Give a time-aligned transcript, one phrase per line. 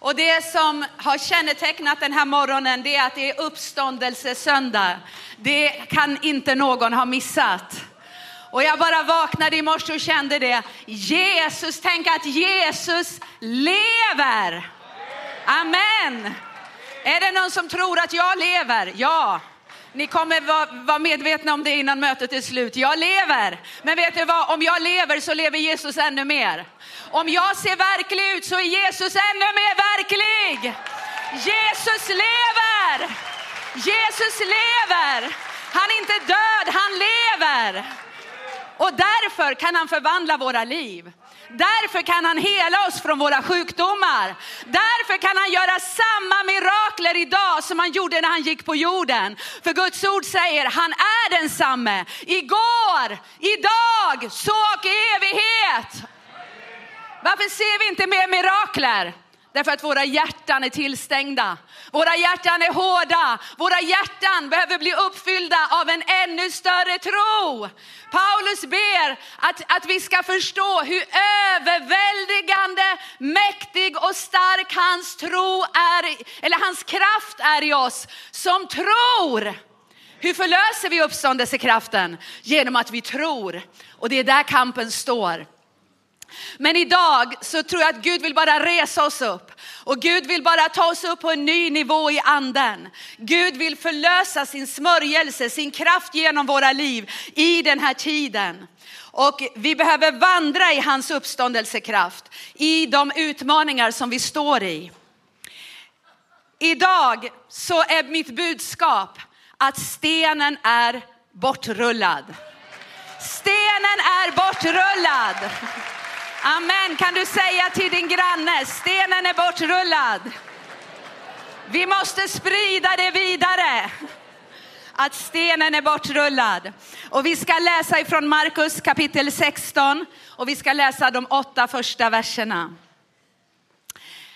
[0.00, 4.96] Och det som har kännetecknat den här morgonen det är att det är uppståndelsesöndag.
[5.36, 7.80] Det kan inte någon ha missat.
[8.50, 10.62] Och jag bara vaknade i morse och kände det.
[10.86, 14.70] Jesus, tänk att Jesus lever.
[15.46, 16.34] Amen.
[17.04, 18.92] Är det någon som tror att jag lever?
[18.96, 19.40] Ja.
[19.92, 20.40] Ni kommer
[20.86, 22.76] vara medvetna om det innan mötet är slut.
[22.76, 23.60] Jag lever.
[23.82, 24.50] Men vet du vad?
[24.50, 26.64] Om jag lever så lever Jesus ännu mer.
[27.10, 30.74] Om jag ser verklig ut så är Jesus ännu mer verklig.
[31.32, 33.16] Jesus lever!
[33.74, 35.36] Jesus lever!
[35.72, 37.84] Han är inte död, han lever.
[38.76, 41.12] Och därför kan han förvandla våra liv.
[41.52, 44.34] Därför kan han hela oss från våra sjukdomar.
[44.64, 49.36] Därför kan han göra samma mirakler idag som han gjorde när han gick på jorden.
[49.64, 54.86] För Guds ord säger han är densamme igår, idag, så och
[55.16, 55.92] evighet.
[57.22, 59.12] Varför ser vi inte mer mirakler?
[59.52, 61.58] Därför att våra hjärtan är tillstängda.
[61.92, 63.38] Våra hjärtan är hårda.
[63.58, 67.68] Våra hjärtan behöver bli uppfyllda av en ännu större tro.
[68.10, 71.04] Paulus ber att, att vi ska förstå hur
[71.54, 79.54] överväldigande, mäktig och stark hans tro är, eller hans kraft är i oss som tror.
[80.18, 82.16] Hur förlöser vi uppståndelsekraften?
[82.42, 83.62] Genom att vi tror.
[83.98, 85.46] Och det är där kampen står.
[86.58, 89.52] Men idag så tror jag att Gud vill bara resa oss upp.
[89.84, 92.88] Och Gud vill bara ta oss upp på en ny nivå i anden.
[93.16, 98.66] Gud vill förlösa sin smörjelse, sin kraft genom våra liv i den här tiden.
[99.12, 104.90] Och vi behöver vandra i hans uppståndelsekraft i de utmaningar som vi står i.
[106.58, 109.18] Idag så är mitt budskap
[109.56, 112.24] att stenen är bortrullad.
[113.20, 115.50] Stenen är bortrullad.
[116.42, 116.96] Amen.
[116.96, 120.20] Kan du säga till din granne, stenen är bortrullad.
[121.70, 123.90] Vi måste sprida det vidare.
[124.92, 126.72] Att stenen är bortrullad.
[127.10, 132.10] Och vi ska läsa ifrån Markus kapitel 16 och vi ska läsa de åtta första
[132.10, 132.76] verserna.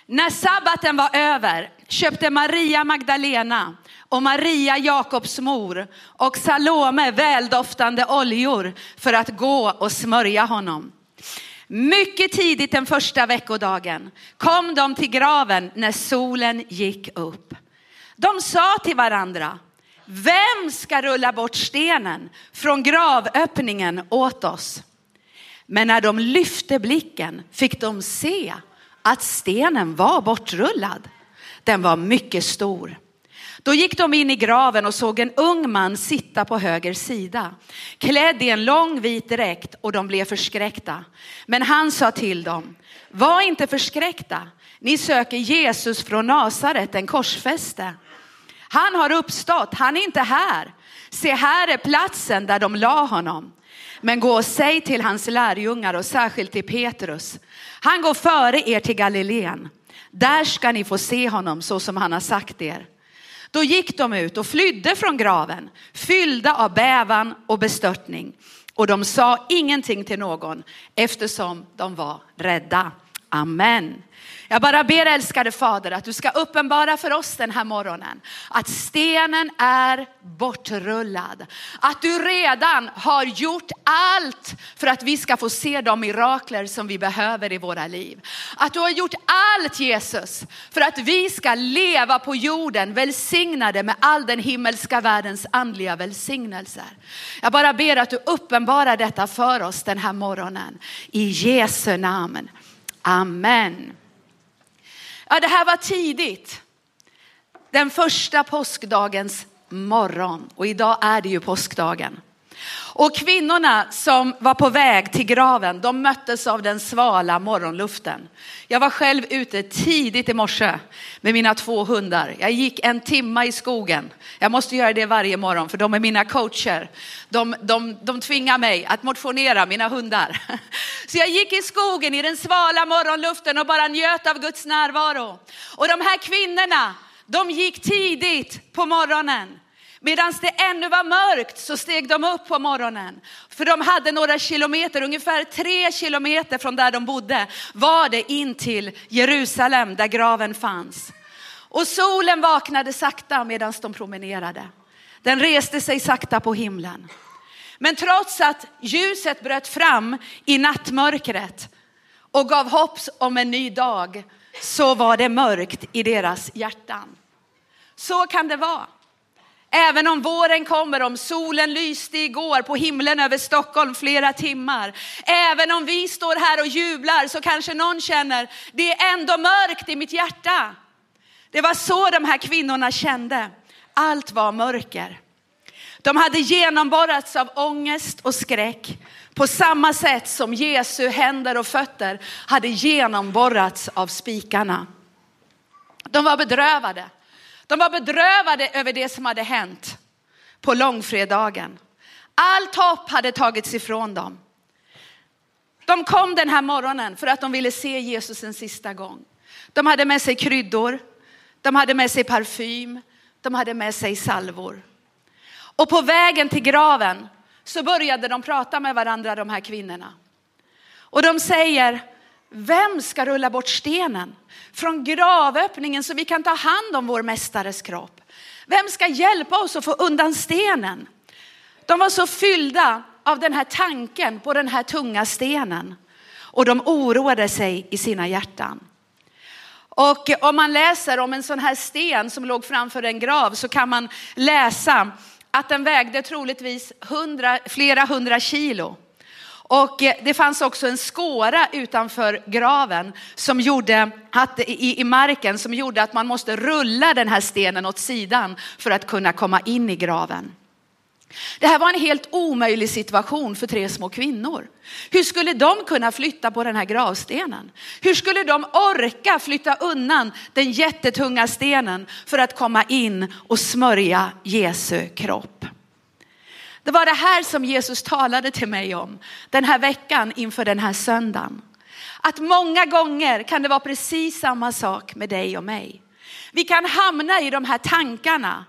[0.06, 3.76] När sabbaten var över köpte Maria Magdalena
[4.08, 10.92] och Maria Jakobs mor och Salome väldoftande oljor för att gå och smörja honom.
[11.76, 17.54] Mycket tidigt den första veckodagen kom de till graven när solen gick upp.
[18.16, 19.58] De sa till varandra,
[20.04, 24.82] vem ska rulla bort stenen från gravöppningen åt oss?
[25.66, 28.54] Men när de lyfte blicken fick de se
[29.02, 31.08] att stenen var bortrullad.
[31.64, 32.98] Den var mycket stor.
[33.64, 37.54] Då gick de in i graven och såg en ung man sitta på höger sida,
[37.98, 41.04] klädd i en lång vit dräkt och de blev förskräckta.
[41.46, 42.76] Men han sa till dem,
[43.10, 44.48] var inte förskräckta,
[44.78, 47.94] ni söker Jesus från Nasaret, den korsfäste.
[48.68, 50.74] Han har uppstått, han är inte här.
[51.10, 53.52] Se här är platsen där de la honom.
[54.00, 57.38] Men gå och säg till hans lärjungar och särskilt till Petrus.
[57.80, 59.68] Han går före er till Galileen.
[60.10, 62.86] Där ska ni få se honom så som han har sagt er.
[63.54, 68.32] Då gick de ut och flydde från graven, fyllda av bävan och bestörtning.
[68.74, 70.62] Och de sa ingenting till någon
[70.94, 72.92] eftersom de var rädda.
[73.34, 74.02] Amen.
[74.48, 78.68] Jag bara ber älskade Fader att du ska uppenbara för oss den här morgonen att
[78.68, 81.46] stenen är bortrullad.
[81.80, 86.86] Att du redan har gjort allt för att vi ska få se de mirakler som
[86.86, 88.20] vi behöver i våra liv.
[88.56, 93.94] Att du har gjort allt Jesus för att vi ska leva på jorden välsignade med
[94.00, 96.84] all den himmelska världens andliga välsignelser.
[97.42, 100.78] Jag bara ber att du uppenbarar detta för oss den här morgonen.
[101.10, 102.48] I Jesu namn.
[103.06, 103.96] Amen.
[105.28, 106.62] Ja, det här var tidigt.
[107.70, 112.20] Den första påskdagens morgon och idag är det ju påskdagen.
[112.96, 118.28] Och kvinnorna som var på väg till graven, de möttes av den svala morgonluften.
[118.68, 120.78] Jag var själv ute tidigt i morse
[121.20, 122.34] med mina två hundar.
[122.38, 124.12] Jag gick en timma i skogen.
[124.38, 126.90] Jag måste göra det varje morgon för de är mina coacher.
[127.28, 130.42] De, de, de tvingar mig att motionera, mina hundar.
[131.06, 135.38] Så jag gick i skogen i den svala morgonluften och bara njöt av Guds närvaro.
[135.76, 136.94] Och de här kvinnorna,
[137.26, 139.60] de gick tidigt på morgonen.
[140.04, 143.20] Medan det ännu var mörkt så steg de upp på morgonen.
[143.48, 148.54] För de hade några kilometer, ungefär tre kilometer från där de bodde var det in
[148.54, 151.12] till Jerusalem där graven fanns.
[151.68, 154.68] Och solen vaknade sakta medan de promenerade.
[155.22, 157.08] Den reste sig sakta på himlen.
[157.78, 161.68] Men trots att ljuset bröt fram i nattmörkret
[162.30, 164.24] och gav hopp om en ny dag
[164.62, 167.16] så var det mörkt i deras hjärtan.
[167.96, 168.86] Så kan det vara.
[169.76, 174.92] Även om våren kommer, om solen lyste igår på himlen över Stockholm flera timmar.
[175.24, 179.88] Även om vi står här och jublar så kanske någon känner, det är ändå mörkt
[179.88, 180.74] i mitt hjärta.
[181.50, 183.50] Det var så de här kvinnorna kände.
[183.94, 185.20] Allt var mörker.
[186.02, 188.98] De hade genomborrats av ångest och skräck
[189.34, 194.86] på samma sätt som Jesu händer och fötter hade genomborrats av spikarna.
[196.10, 197.04] De var bedrövade.
[197.66, 199.98] De var bedrövade över det som hade hänt
[200.60, 201.78] på långfredagen.
[202.34, 204.38] Allt hopp hade tagits ifrån dem.
[205.84, 209.24] De kom den här morgonen för att de ville se Jesus en sista gång.
[209.72, 210.98] De hade med sig kryddor,
[211.60, 213.00] de hade med sig parfym,
[213.40, 214.82] de hade med sig salvor.
[215.76, 217.28] Och på vägen till graven
[217.64, 220.12] så började de prata med varandra, de här kvinnorna.
[220.96, 222.02] Och de säger,
[222.54, 224.36] vem ska rulla bort stenen
[224.72, 228.20] från gravöppningen så vi kan ta hand om vår mästares kropp?
[228.66, 231.08] Vem ska hjälpa oss att få undan stenen?
[231.86, 235.94] De var så fyllda av den här tanken på den här tunga stenen
[236.36, 238.80] och de oroade sig i sina hjärtan.
[239.88, 243.68] Och om man läser om en sån här sten som låg framför en grav så
[243.68, 245.10] kan man läsa
[245.50, 248.96] att den vägde troligtvis hundra, flera hundra kilo.
[249.68, 255.58] Och eh, det fanns också en skåra utanför graven som gjorde att, i, i marken
[255.58, 259.60] som gjorde att man måste rulla den här stenen åt sidan för att kunna komma
[259.60, 260.52] in i graven.
[261.60, 264.66] Det här var en helt omöjlig situation för tre små kvinnor.
[265.10, 267.70] Hur skulle de kunna flytta på den här gravstenen?
[268.00, 274.30] Hur skulle de orka flytta undan den jättetunga stenen för att komma in och smörja
[274.42, 275.66] Jesu kropp?
[276.84, 279.18] Det var det här som Jesus talade till mig om
[279.50, 281.62] den här veckan inför den här söndagen.
[282.20, 286.02] Att många gånger kan det vara precis samma sak med dig och mig.
[286.52, 288.64] Vi kan hamna i de här tankarna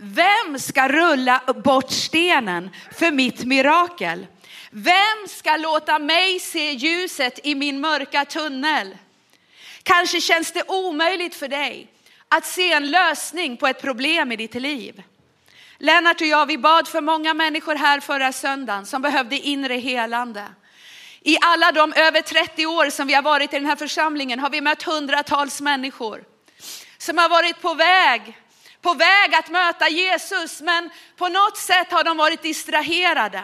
[0.00, 4.26] vem ska rulla bort stenen för mitt mirakel?
[4.70, 8.96] Vem ska låta mig se ljuset i min mörka tunnel?
[9.82, 11.88] Kanske känns det omöjligt för dig
[12.28, 15.02] att se en lösning på ett problem i ditt liv.
[15.78, 20.44] Lennart och jag, vi bad för många människor här förra söndagen som behövde inre helande.
[21.20, 24.50] I alla de över 30 år som vi har varit i den här församlingen har
[24.50, 26.24] vi mött hundratals människor
[26.98, 28.36] som har varit på väg
[28.82, 33.42] på väg att möta Jesus, men på något sätt har de varit distraherade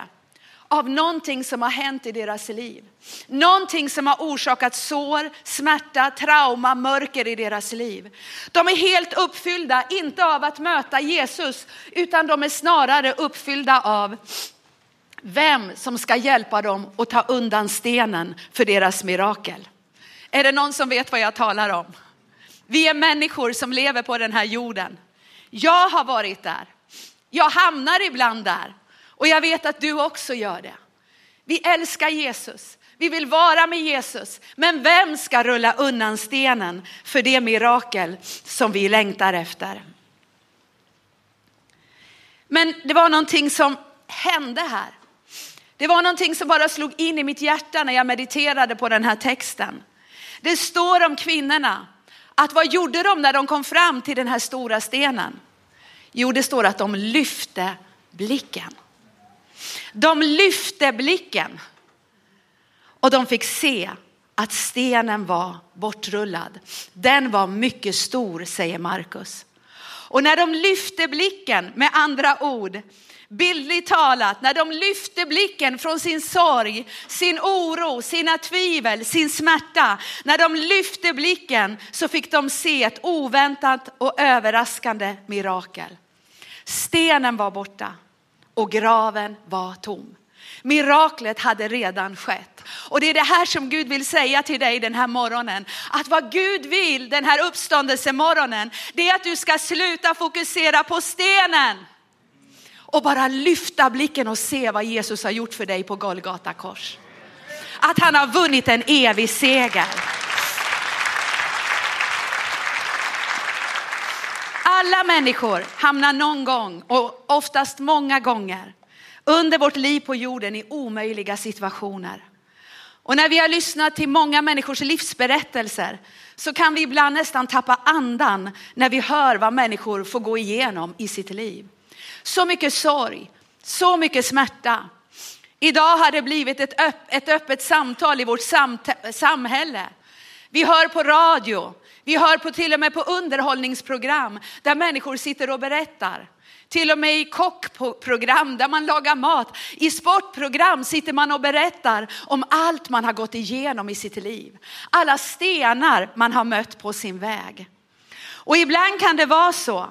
[0.75, 2.85] av någonting som har hänt i deras liv.
[3.27, 8.11] Någonting som har orsakat sår, smärta, trauma, mörker i deras liv.
[8.53, 14.17] De är helt uppfyllda, inte av att möta Jesus, utan de är snarare uppfyllda av
[15.23, 19.69] vem som ska hjälpa dem att ta undan stenen för deras mirakel.
[20.31, 21.87] Är det någon som vet vad jag talar om?
[22.67, 24.99] Vi är människor som lever på den här jorden.
[25.51, 26.67] Jag har varit där.
[27.31, 28.75] Jag hamnar ibland där.
[29.17, 30.75] Och jag vet att du också gör det.
[31.45, 32.79] Vi älskar Jesus.
[32.99, 34.41] Vi vill vara med Jesus.
[34.57, 39.83] Men vem ska rulla undan stenen för det mirakel som vi längtar efter?
[42.49, 43.77] Men det var någonting som
[44.07, 44.91] hände här.
[45.77, 49.05] Det var någonting som bara slog in i mitt hjärta när jag mediterade på den
[49.05, 49.83] här texten.
[50.41, 51.87] Det står om kvinnorna
[52.35, 55.41] att vad gjorde de när de kom fram till den här stora stenen?
[56.13, 57.71] Jo, det står att de lyfte
[58.11, 58.75] blicken.
[59.97, 61.61] De lyfte blicken
[63.01, 63.91] och de fick se
[64.35, 66.61] att stenen var bortrullad.
[66.93, 69.47] Den var mycket stor, säger Markus.
[70.09, 72.81] Och när de lyfte blicken, med andra ord,
[73.29, 79.99] bildligt talat, när de lyfte blicken från sin sorg, sin oro, sina tvivel, sin smärta.
[80.25, 85.97] När de lyfte blicken så fick de se ett oväntat och överraskande mirakel.
[86.65, 87.95] Stenen var borta
[88.55, 90.17] och graven var tom.
[90.63, 92.63] Miraklet hade redan skett.
[92.89, 95.65] Och det är det här som Gud vill säga till dig den här morgonen.
[95.91, 101.01] Att vad Gud vill den här uppståndelsemorgonen, det är att du ska sluta fokusera på
[101.01, 101.77] stenen.
[102.77, 106.99] Och bara lyfta blicken och se vad Jesus har gjort för dig på Golgata kors.
[107.81, 110.04] Att han har vunnit en evig seger.
[114.85, 118.75] Alla människor hamnar någon gång och oftast många gånger
[119.25, 122.25] under vårt liv på jorden i omöjliga situationer.
[123.03, 125.99] Och när vi har lyssnat till många människors livsberättelser
[126.37, 130.95] så kan vi ibland nästan tappa andan när vi hör vad människor får gå igenom
[130.99, 131.69] i sitt liv.
[132.23, 133.31] Så mycket sorg,
[133.63, 134.89] så mycket smärta.
[135.61, 138.43] Idag har det blivit ett, öpp ett öppet samtal i vårt
[139.13, 139.87] samhälle
[140.51, 145.51] Vi hör på radio, vi hör på till och med på underhållningsprogram där människor sitter
[145.51, 146.31] och berättar.
[146.69, 149.57] Till och med i kockprogram där man lagar mat.
[149.73, 154.59] I sportprogram sitter man och berättar om allt man har gått igenom i sitt liv.
[154.91, 157.69] Alla stenar man har mött på sin väg.
[158.27, 159.89] Och ibland kan det vara så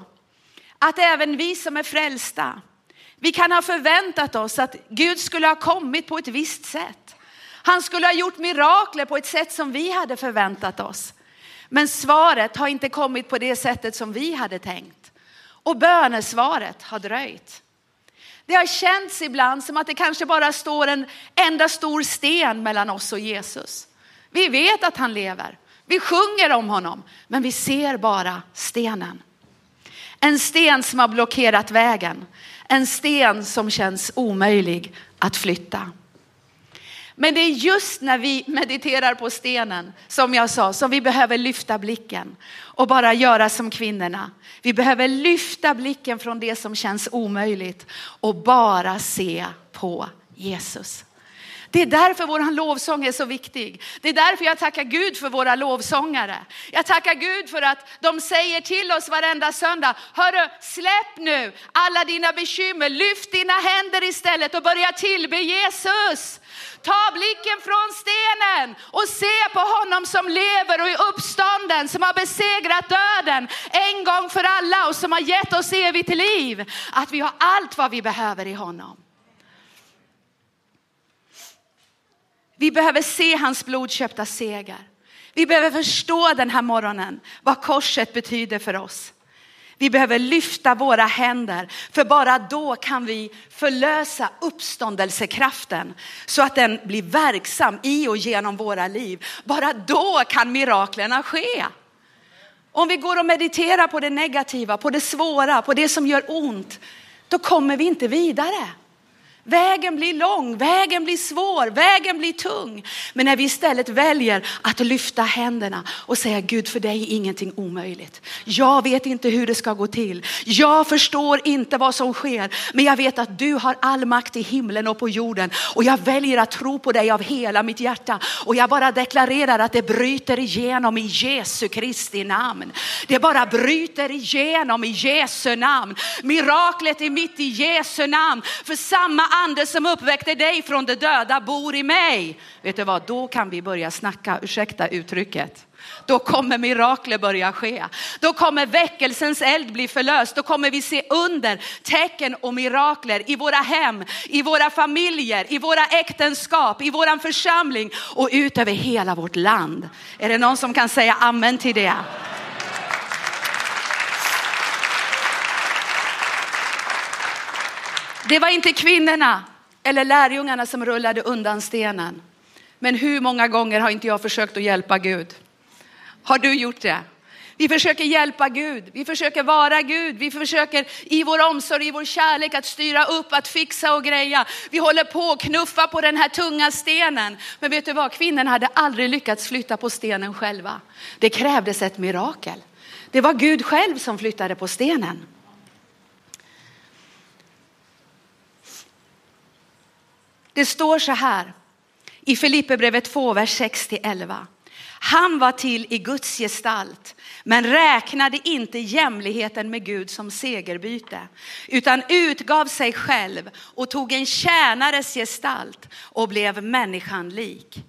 [0.79, 2.61] att även vi som är frälsta,
[3.15, 7.15] vi kan ha förväntat oss att Gud skulle ha kommit på ett visst sätt.
[7.63, 11.13] Han skulle ha gjort mirakler på ett sätt som vi hade förväntat oss.
[11.73, 15.11] Men svaret har inte kommit på det sättet som vi hade tänkt.
[15.45, 17.61] Och bönesvaret har dröjt.
[18.45, 22.89] Det har känts ibland som att det kanske bara står en enda stor sten mellan
[22.89, 23.87] oss och Jesus.
[24.31, 25.57] Vi vet att han lever.
[25.85, 29.21] Vi sjunger om honom, men vi ser bara stenen.
[30.19, 32.25] En sten som har blockerat vägen.
[32.69, 35.91] En sten som känns omöjlig att flytta.
[37.15, 41.37] Men det är just när vi mediterar på stenen, som jag sa, som vi behöver
[41.37, 44.31] lyfta blicken och bara göra som kvinnorna.
[44.61, 47.85] Vi behöver lyfta blicken från det som känns omöjligt
[48.19, 51.05] och bara se på Jesus.
[51.73, 53.81] Det är därför vår lovsång är så viktig.
[54.01, 56.37] Det är därför jag tackar Gud för våra lovsångare.
[56.71, 62.03] Jag tackar Gud för att de säger till oss varenda söndag, hörru släpp nu alla
[62.05, 66.39] dina bekymmer, lyft dina händer istället och börja tillbe Jesus.
[66.81, 72.13] Ta blicken från stenen och se på honom som lever och är uppstånden, som har
[72.13, 76.71] besegrat döden en gång för alla och som har gett oss evigt liv.
[76.91, 79.02] Att vi har allt vad vi behöver i honom.
[82.63, 84.77] Vi behöver se hans blodköpta seger.
[85.33, 89.13] Vi behöver förstå den här morgonen vad korset betyder för oss.
[89.77, 95.93] Vi behöver lyfta våra händer, för bara då kan vi förlösa uppståndelsekraften
[96.25, 99.25] så att den blir verksam i och genom våra liv.
[99.43, 101.65] Bara då kan miraklerna ske.
[102.71, 106.23] Om vi går och mediterar på det negativa, på det svåra, på det som gör
[106.27, 106.79] ont,
[107.27, 108.69] då kommer vi inte vidare.
[109.45, 112.83] Vägen blir lång, vägen blir svår, vägen blir tung.
[113.13, 117.53] Men när vi istället väljer att lyfta händerna och säga Gud för dig är ingenting
[117.55, 118.21] omöjligt.
[118.43, 120.25] Jag vet inte hur det ska gå till.
[120.45, 122.55] Jag förstår inte vad som sker.
[122.73, 125.49] Men jag vet att du har all makt i himlen och på jorden.
[125.75, 128.19] Och jag väljer att tro på dig av hela mitt hjärta.
[128.45, 132.71] Och jag bara deklarerar att det bryter igenom i Jesu Kristi namn.
[133.07, 135.95] Det bara bryter igenom i Jesu namn.
[136.23, 138.41] Miraklet är mitt i Jesu namn.
[138.63, 142.39] För samma ande som uppväckte dig från de döda bor i mig.
[142.61, 145.65] Vet du vad, då kan vi börja snacka, ursäkta uttrycket.
[146.05, 147.83] Då kommer mirakler börja ske.
[148.19, 150.35] Då kommer väckelsens eld bli förlöst.
[150.35, 155.57] Då kommer vi se under, tecken och mirakler i våra hem, i våra familjer, i
[155.57, 159.89] våra äktenskap, i våran församling och ut över hela vårt land.
[160.17, 161.93] Är det någon som kan säga amen till det?
[168.33, 169.43] Det var inte kvinnorna
[169.83, 172.21] eller lärjungarna som rullade undan stenen.
[172.79, 175.27] Men hur många gånger har inte jag försökt att hjälpa Gud?
[176.23, 176.99] Har du gjort det?
[177.57, 182.05] Vi försöker hjälpa Gud, vi försöker vara Gud, vi försöker i vår omsorg, i vår
[182.05, 184.45] kärlek att styra upp, att fixa och greja.
[184.71, 187.37] Vi håller på att knuffa på den här tunga stenen.
[187.59, 190.81] Men vet du vad, kvinnorna hade aldrig lyckats flytta på stenen själva.
[191.19, 192.61] Det krävdes ett mirakel.
[193.11, 195.25] Det var Gud själv som flyttade på stenen.
[200.53, 201.53] Det står så här
[202.21, 204.45] i Filipperbrevet 2, vers 6-11.
[204.99, 211.19] Han var till i Guds gestalt, men räknade inte jämligheten med Gud som segerbyte,
[211.67, 217.83] utan utgav sig själv och tog en tjänares gestalt och blev människan lik.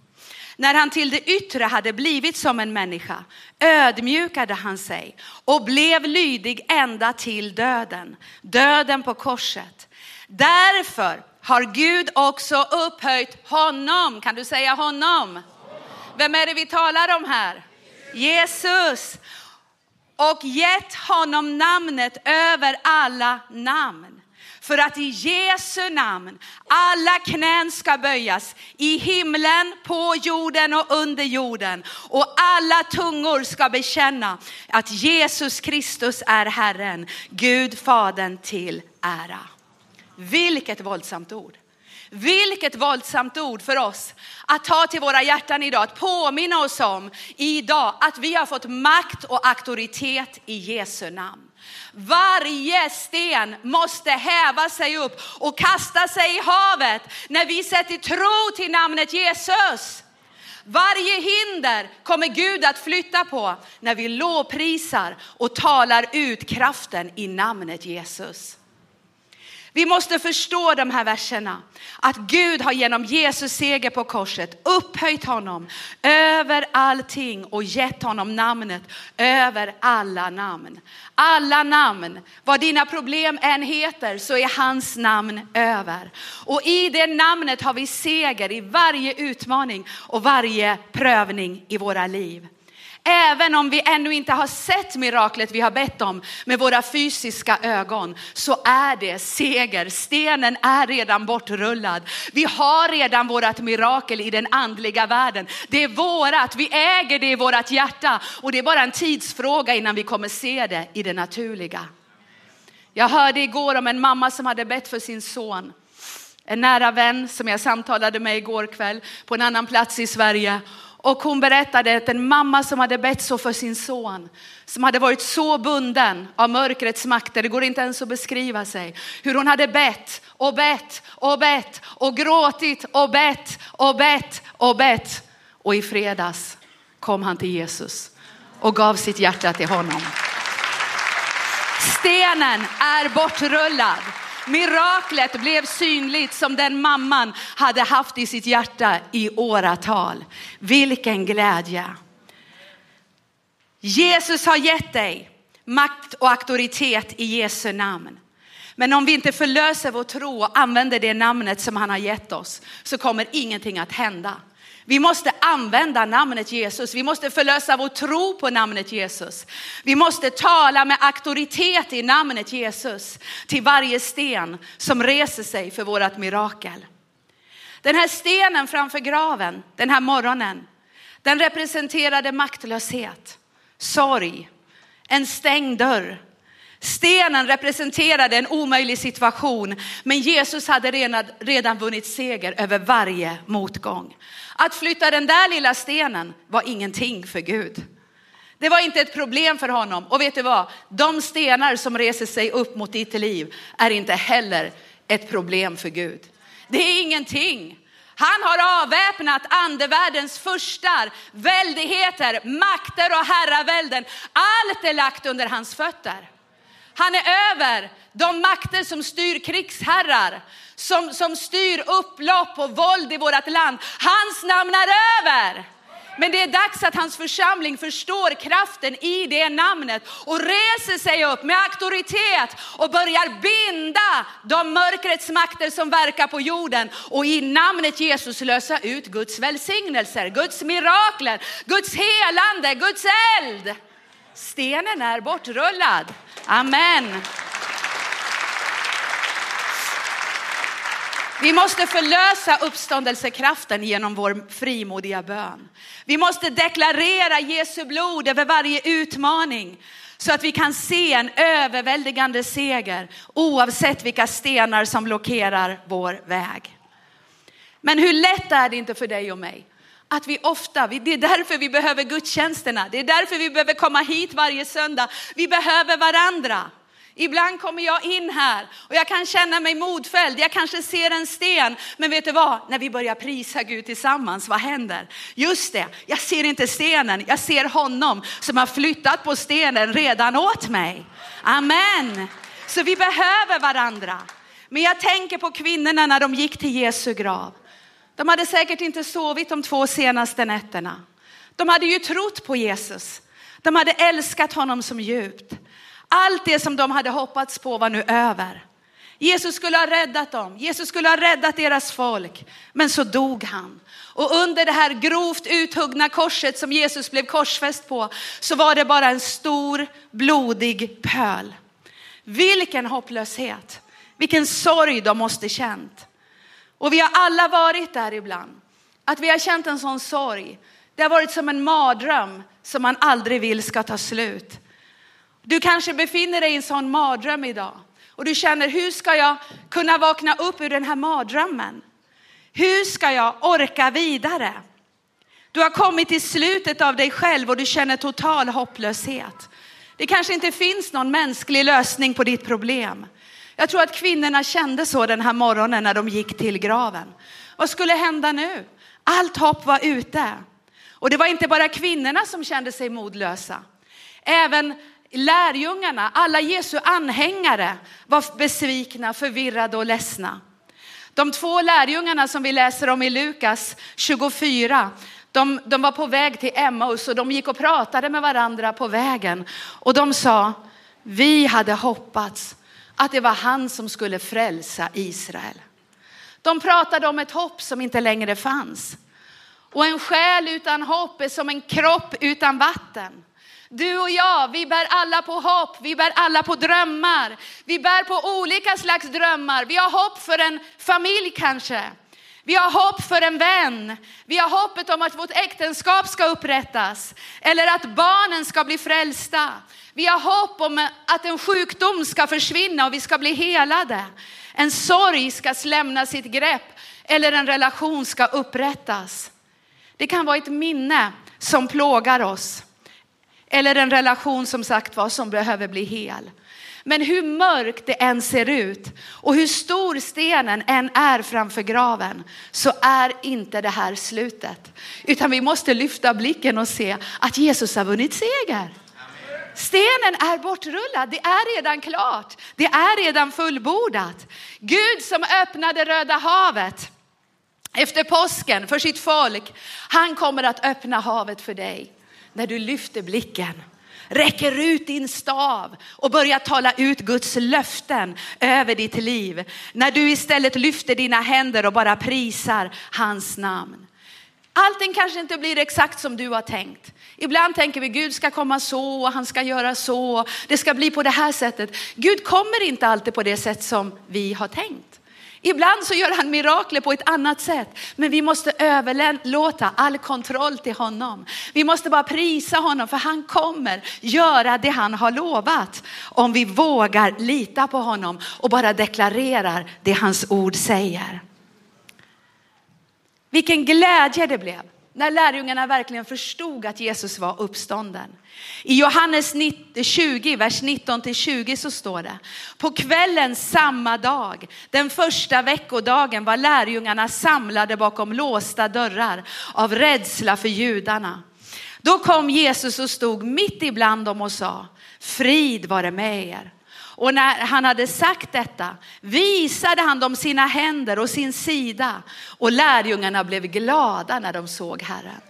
[0.56, 3.24] När han till det yttre hade blivit som en människa
[3.60, 9.88] ödmjukade han sig och blev lydig ända till döden, döden på korset.
[10.28, 14.20] Därför har Gud också upphöjt honom.
[14.20, 15.40] Kan du säga honom?
[16.16, 17.62] Vem är det vi talar om här?
[18.14, 19.16] Jesus.
[20.16, 24.20] Och gett honom namnet över alla namn.
[24.60, 31.24] För att i Jesu namn alla knän ska böjas i himlen, på jorden och under
[31.24, 31.84] jorden.
[32.08, 39.53] Och alla tungor ska bekänna att Jesus Kristus är Herren, Gud Fadern till ära.
[40.16, 41.58] Vilket våldsamt ord.
[42.10, 44.14] Vilket våldsamt ord för oss
[44.46, 48.64] att ta till våra hjärtan idag, att påminna oss om idag att vi har fått
[48.64, 51.42] makt och auktoritet i Jesu namn.
[51.92, 58.56] Varje sten måste häva sig upp och kasta sig i havet när vi sätter tro
[58.56, 60.02] till namnet Jesus.
[60.64, 67.28] Varje hinder kommer Gud att flytta på när vi lovprisar och talar ut kraften i
[67.28, 68.56] namnet Jesus.
[69.76, 71.62] Vi måste förstå de här verserna.
[72.00, 75.66] Att Gud har genom Jesus seger på korset upphöjt honom
[76.02, 78.82] över allting och gett honom namnet
[79.16, 80.80] över alla namn.
[81.14, 86.10] Alla namn, vad dina problem än heter så är hans namn över.
[86.44, 92.06] Och i det namnet har vi seger i varje utmaning och varje prövning i våra
[92.06, 92.48] liv.
[93.06, 97.58] Även om vi ännu inte har sett miraklet vi har bett om med våra fysiska
[97.62, 99.88] ögon så är det seger.
[99.88, 102.02] Stenen är redan bortrullad.
[102.32, 105.46] Vi har redan vårat mirakel i den andliga världen.
[105.68, 109.74] Det är vårat, vi äger det i vårat hjärta och det är bara en tidsfråga
[109.74, 111.88] innan vi kommer se det i det naturliga.
[112.92, 115.72] Jag hörde igår om en mamma som hade bett för sin son.
[116.44, 120.60] En nära vän som jag samtalade med igår kväll på en annan plats i Sverige.
[121.04, 124.28] Och hon berättade att en mamma som hade bett så för sin son,
[124.64, 128.94] som hade varit så bunden av mörkrets makter, det går inte ens att beskriva sig,
[129.22, 134.76] hur hon hade bett och bett och bett och gråtit och bett och bett och
[134.76, 135.28] bett.
[135.50, 136.58] Och i fredags
[137.00, 138.10] kom han till Jesus
[138.60, 140.02] och gav sitt hjärta till honom.
[141.98, 144.23] Stenen är bortrullad.
[144.46, 150.24] Miraklet blev synligt som den mamman hade haft i sitt hjärta i åratal.
[150.58, 151.84] Vilken glädje.
[153.80, 155.30] Jesus har gett dig
[155.64, 158.18] makt och auktoritet i Jesu namn.
[158.76, 162.32] Men om vi inte förlöser vår tro och använder det namnet som han har gett
[162.32, 164.34] oss så kommer ingenting att hända.
[164.84, 166.94] Vi måste använda namnet Jesus.
[166.94, 169.46] Vi måste förlösa vår tro på namnet Jesus.
[169.82, 175.84] Vi måste tala med auktoritet i namnet Jesus till varje sten som reser sig för
[175.84, 176.86] vårt mirakel.
[177.80, 180.66] Den här stenen framför graven den här morgonen,
[181.22, 183.38] den representerade maktlöshet,
[183.78, 184.50] sorg,
[185.08, 186.22] en stängd dörr.
[186.84, 194.16] Stenen representerade en omöjlig situation, men Jesus hade redan, redan vunnit seger över varje motgång.
[194.56, 197.82] Att flytta den där lilla stenen var ingenting för Gud.
[198.58, 200.06] Det var inte ett problem för honom.
[200.06, 200.66] Och vet du vad?
[200.88, 204.72] De stenar som reser sig upp mot ditt liv är inte heller
[205.08, 206.20] ett problem för Gud.
[206.68, 207.78] Det är ingenting.
[208.14, 214.04] Han har avväpnat andevärldens furstar, väldigheter, makter och herravälden.
[214.32, 216.30] Allt är lagt under hans fötter.
[216.94, 220.40] Han är över de makter som styr krigsherrar,
[220.74, 223.78] som, som styr upplopp och våld i vårt land.
[224.00, 224.88] Hans namn är
[225.20, 225.64] över.
[226.18, 231.24] Men det är dags att hans församling förstår kraften i det namnet och reser sig
[231.24, 237.40] upp med auktoritet och börjar binda de mörkrets makter som verkar på jorden och i
[237.40, 243.04] namnet Jesus lösa ut Guds välsignelser, Guds mirakler, Guds helande, Guds
[243.40, 243.74] eld.
[244.34, 246.14] Stenen är bortrullad.
[246.46, 247.22] Amen.
[251.42, 255.68] Vi måste förlösa uppståndelsekraften genom vår frimodiga bön.
[256.04, 259.82] Vi måste deklarera Jesu blod över varje utmaning
[260.16, 266.78] så att vi kan se en överväldigande seger oavsett vilka stenar som blockerar vår väg.
[267.80, 269.66] Men hur lätt är det inte för dig och mig
[270.16, 273.98] att vi ofta, det är därför vi behöver gudstjänsterna, det är därför vi behöver komma
[273.98, 275.08] hit varje söndag.
[275.34, 276.70] Vi behöver varandra.
[277.16, 280.38] Ibland kommer jag in här och jag kan känna mig modfälld.
[280.38, 281.76] Jag kanske ser en sten.
[281.96, 282.60] Men vet du vad?
[282.70, 285.08] När vi börjar prisa Gud tillsammans, vad händer?
[285.34, 287.24] Just det, jag ser inte stenen.
[287.26, 291.04] Jag ser honom som har flyttat på stenen redan åt mig.
[291.42, 292.28] Amen.
[292.66, 294.18] Så vi behöver varandra.
[294.68, 297.52] Men jag tänker på kvinnorna när de gick till Jesu grav.
[298.16, 301.02] De hade säkert inte sovit de två senaste nätterna.
[301.56, 303.22] De hade ju trott på Jesus.
[303.62, 305.52] De hade älskat honom som djupt.
[306.08, 308.64] Allt det som de hade hoppats på var nu över.
[309.18, 310.58] Jesus skulle ha räddat dem.
[310.58, 312.46] Jesus skulle ha räddat deras folk.
[312.72, 313.80] Men så dog han.
[314.14, 318.08] Och under det här grovt uthuggna korset som Jesus blev korsfäst på
[318.40, 321.54] så var det bara en stor blodig pöl.
[322.24, 323.80] Vilken hopplöshet.
[324.16, 326.06] Vilken sorg de måste känt.
[326.78, 328.60] Och vi har alla varit där ibland.
[329.04, 330.58] Att vi har känt en sån sorg.
[330.94, 334.60] Det har varit som en mardröm som man aldrig vill ska ta slut.
[335.42, 337.72] Du kanske befinner dig i en sån mardröm idag
[338.08, 339.36] och du känner hur ska jag
[339.68, 341.82] kunna vakna upp ur den här mardrömmen?
[342.52, 344.52] Hur ska jag orka vidare?
[345.52, 349.48] Du har kommit till slutet av dig själv och du känner total hopplöshet.
[349.96, 353.06] Det kanske inte finns någon mänsklig lösning på ditt problem.
[353.56, 357.14] Jag tror att kvinnorna kände så den här morgonen när de gick till graven.
[357.56, 358.64] Vad skulle hända nu?
[359.04, 360.32] Allt hopp var ute.
[360.90, 363.62] Och det var inte bara kvinnorna som kände sig modlösa.
[364.22, 364.74] Även
[365.10, 370.40] lärjungarna, alla Jesu anhängare var besvikna, förvirrade och ledsna.
[371.14, 374.90] De två lärjungarna som vi läser om i Lukas 24,
[375.32, 378.88] de, de var på väg till Emmaus och de gick och pratade med varandra på
[378.88, 379.44] vägen.
[379.80, 380.52] Och de sa,
[381.02, 382.56] vi hade hoppats
[382.96, 385.60] att det var han som skulle frälsa Israel.
[386.42, 388.96] De pratade om ett hopp som inte längre fanns.
[389.72, 393.24] Och en själ utan hopp är som en kropp utan vatten.
[393.68, 397.36] Du och jag, vi bär alla på hopp, vi bär alla på drömmar.
[397.64, 399.64] Vi bär på olika slags drömmar.
[399.64, 401.82] Vi har hopp för en familj kanske.
[402.46, 403.96] Vi har hopp för en vän.
[404.24, 409.52] Vi har hoppet om att vårt äktenskap ska upprättas eller att barnen ska bli frälsta.
[409.94, 414.04] Vi har hopp om att en sjukdom ska försvinna och vi ska bli helade.
[414.54, 419.30] En sorg ska lämna sitt grepp eller en relation ska upprättas.
[419.96, 422.62] Det kan vara ett minne som plågar oss
[423.46, 426.30] eller en relation som sagt var som behöver bli hel.
[426.86, 432.24] Men hur mörkt det än ser ut och hur stor stenen än är framför graven
[432.50, 434.72] så är inte det här slutet.
[435.04, 438.74] Utan vi måste lyfta blicken och se att Jesus har vunnit seger.
[439.54, 444.26] Stenen är bortrullad, det är redan klart, det är redan fullbordat.
[444.60, 446.90] Gud som öppnade Röda havet
[447.76, 449.54] efter påsken för sitt folk,
[449.88, 451.92] han kommer att öppna havet för dig
[452.32, 453.62] när du lyfter blicken
[454.08, 459.44] räcker ut din stav och börjar tala ut Guds löften över ditt liv.
[459.72, 463.86] När du istället lyfter dina händer och bara prisar hans namn.
[464.52, 466.92] Allting kanske inte blir exakt som du har tänkt.
[467.16, 470.24] Ibland tänker vi Gud ska komma så och han ska göra så.
[470.48, 471.76] Det ska bli på det här sättet.
[471.94, 474.93] Gud kommer inte alltid på det sätt som vi har tänkt.
[475.46, 480.58] Ibland så gör han mirakler på ett annat sätt, men vi måste överlåta all kontroll
[480.58, 481.26] till honom.
[481.54, 485.82] Vi måste bara prisa honom för han kommer göra det han har lovat.
[486.02, 491.20] Om vi vågar lita på honom och bara deklarerar det hans ord säger.
[493.30, 494.62] Vilken glädje det blev
[494.96, 498.10] när lärjungarna verkligen förstod att Jesus var uppstånden.
[498.62, 499.34] I Johannes
[499.82, 502.18] 20, vers 19-20 så står det.
[502.58, 510.36] På kvällen samma dag, den första veckodagen var lärjungarna samlade bakom låsta dörrar av rädsla
[510.36, 511.22] för judarna.
[511.82, 514.66] Då kom Jesus och stod mitt ibland dem och sa,
[515.00, 516.52] frid vare med er.
[516.96, 522.02] Och när han hade sagt detta visade han dem sina händer och sin sida
[522.38, 525.20] och lärjungarna blev glada när de såg Herren.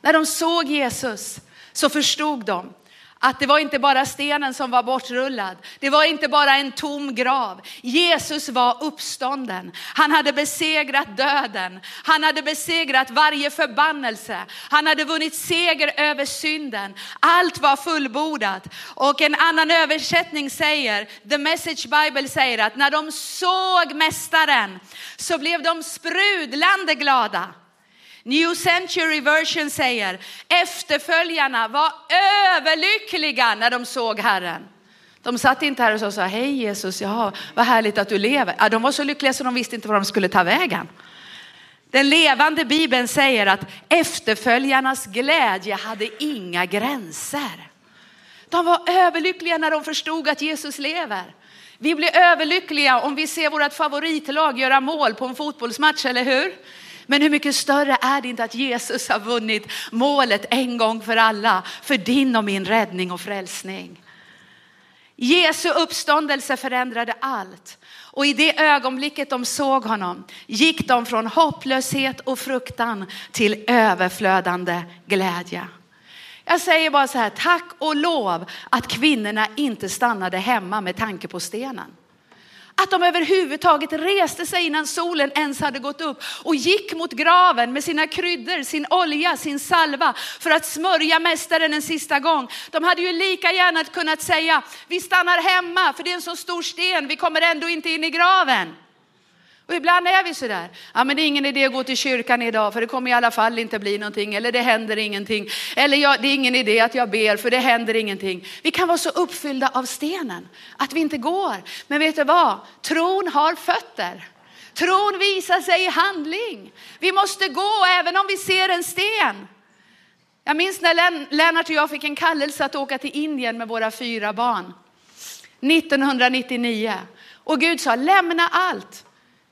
[0.00, 1.40] När de såg Jesus
[1.72, 2.72] så förstod de
[3.20, 5.56] att det var inte bara stenen som var bortrullad.
[5.80, 7.60] Det var inte bara en tom grav.
[7.82, 9.72] Jesus var uppstånden.
[9.94, 11.80] Han hade besegrat döden.
[12.04, 14.38] Han hade besegrat varje förbannelse.
[14.70, 16.94] Han hade vunnit seger över synden.
[17.20, 18.66] Allt var fullbordat.
[18.94, 24.80] Och en annan översättning säger, The Message Bible säger att när de såg mästaren
[25.16, 27.54] så blev de sprudlande glada.
[28.26, 31.92] New Century Version säger efterföljarna var
[32.56, 34.62] överlyckliga när de såg Herren.
[35.22, 38.54] De satt inte här och sa hej Jesus, ja, vad härligt att du lever.
[38.58, 40.88] Ja, de var så lyckliga så de visste inte var de skulle ta vägen.
[41.90, 47.70] Den levande bibeln säger att efterföljarnas glädje hade inga gränser.
[48.48, 51.24] De var överlyckliga när de förstod att Jesus lever.
[51.78, 56.52] Vi blir överlyckliga om vi ser vårt favoritlag göra mål på en fotbollsmatch, eller hur?
[57.06, 61.16] Men hur mycket större är det inte att Jesus har vunnit målet en gång för
[61.16, 64.02] alla för din och min räddning och frälsning.
[65.16, 67.78] Jesu uppståndelse förändrade allt.
[68.12, 74.82] Och i det ögonblicket de såg honom gick de från hopplöshet och fruktan till överflödande
[75.06, 75.68] glädje.
[76.44, 81.28] Jag säger bara så här, tack och lov att kvinnorna inte stannade hemma med tanke
[81.28, 81.95] på stenen.
[82.82, 87.72] Att de överhuvudtaget reste sig innan solen ens hade gått upp och gick mot graven
[87.72, 92.48] med sina kryddor, sin olja, sin salva för att smörja mästaren en sista gång.
[92.70, 96.36] De hade ju lika gärna kunnat säga, vi stannar hemma för det är en så
[96.36, 98.74] stor sten, vi kommer ändå inte in i graven.
[99.68, 102.42] Och ibland är vi sådär, ja men det är ingen idé att gå till kyrkan
[102.42, 105.48] idag för det kommer i alla fall inte bli någonting eller det händer ingenting.
[105.76, 108.46] Eller jag, det är ingen idé att jag ber för det händer ingenting.
[108.62, 111.56] Vi kan vara så uppfyllda av stenen att vi inte går.
[111.86, 112.58] Men vet du vad?
[112.82, 114.28] Tron har fötter.
[114.74, 116.72] Tron visar sig i handling.
[116.98, 119.48] Vi måste gå även om vi ser en sten.
[120.44, 123.90] Jag minns när Lennart och jag fick en kallelse att åka till Indien med våra
[123.90, 124.74] fyra barn.
[125.60, 126.94] 1999.
[127.44, 129.05] Och Gud sa, lämna allt.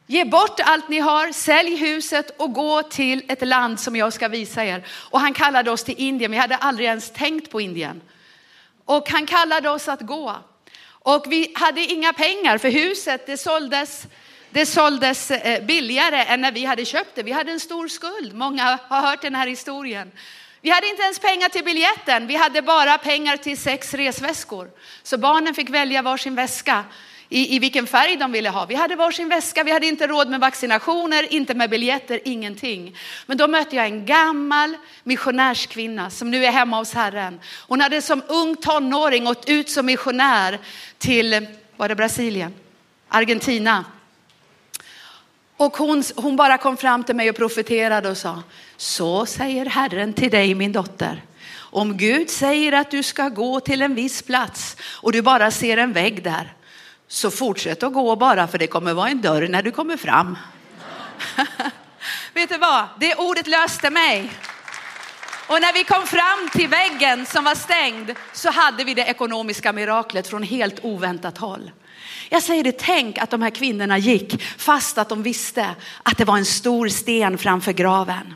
[0.07, 4.29] Ge bort allt ni har, sälj huset och gå till ett land som jag ska
[4.29, 4.87] visa er.
[5.11, 8.03] Och han kallade oss till Indien, vi hade aldrig ens tänkt på Indien.
[8.85, 10.37] Och han kallade oss att gå.
[10.87, 14.07] Och vi hade inga pengar för huset, det såldes,
[14.51, 17.23] det såldes eh, billigare än när vi hade köpt det.
[17.23, 20.13] Vi hade en stor skuld, många har hört den här historien.
[20.61, 24.71] Vi hade inte ens pengar till biljetten, vi hade bara pengar till sex resväskor.
[25.03, 26.85] Så barnen fick välja varsin väska
[27.29, 28.67] i, i vilken färg de ville ha.
[28.67, 32.97] Vi hade varsin väska, vi hade inte råd med vaccinationer, inte med biljetter, ingenting.
[33.27, 37.41] Men då mötte jag en gammal missionärskvinna som nu är hemma hos Herren.
[37.69, 40.59] Hon hade som ung tonåring gått ut som missionär
[40.99, 42.55] till, var det Brasilien?
[43.09, 43.85] Argentina.
[45.57, 48.43] Och hon, hon bara kom fram till mig och profeterade och sa,
[48.77, 51.23] så säger Herren till dig min dotter.
[51.57, 55.77] Om Gud säger att du ska gå till en viss plats och du bara ser
[55.77, 56.53] en vägg där,
[57.15, 60.39] så fortsätt att gå bara för det kommer vara en dörr när du kommer fram.
[62.35, 62.85] Vet du vad?
[63.01, 64.31] Det ordet löste mig.
[65.47, 69.73] Och när vi kom fram till väggen som var stängd så hade vi det ekonomiska
[69.73, 71.71] miraklet från helt oväntat håll.
[72.29, 75.71] Jag säger det, tänk att de här kvinnorna gick fast att de visste
[76.03, 78.35] att det var en stor sten framför graven.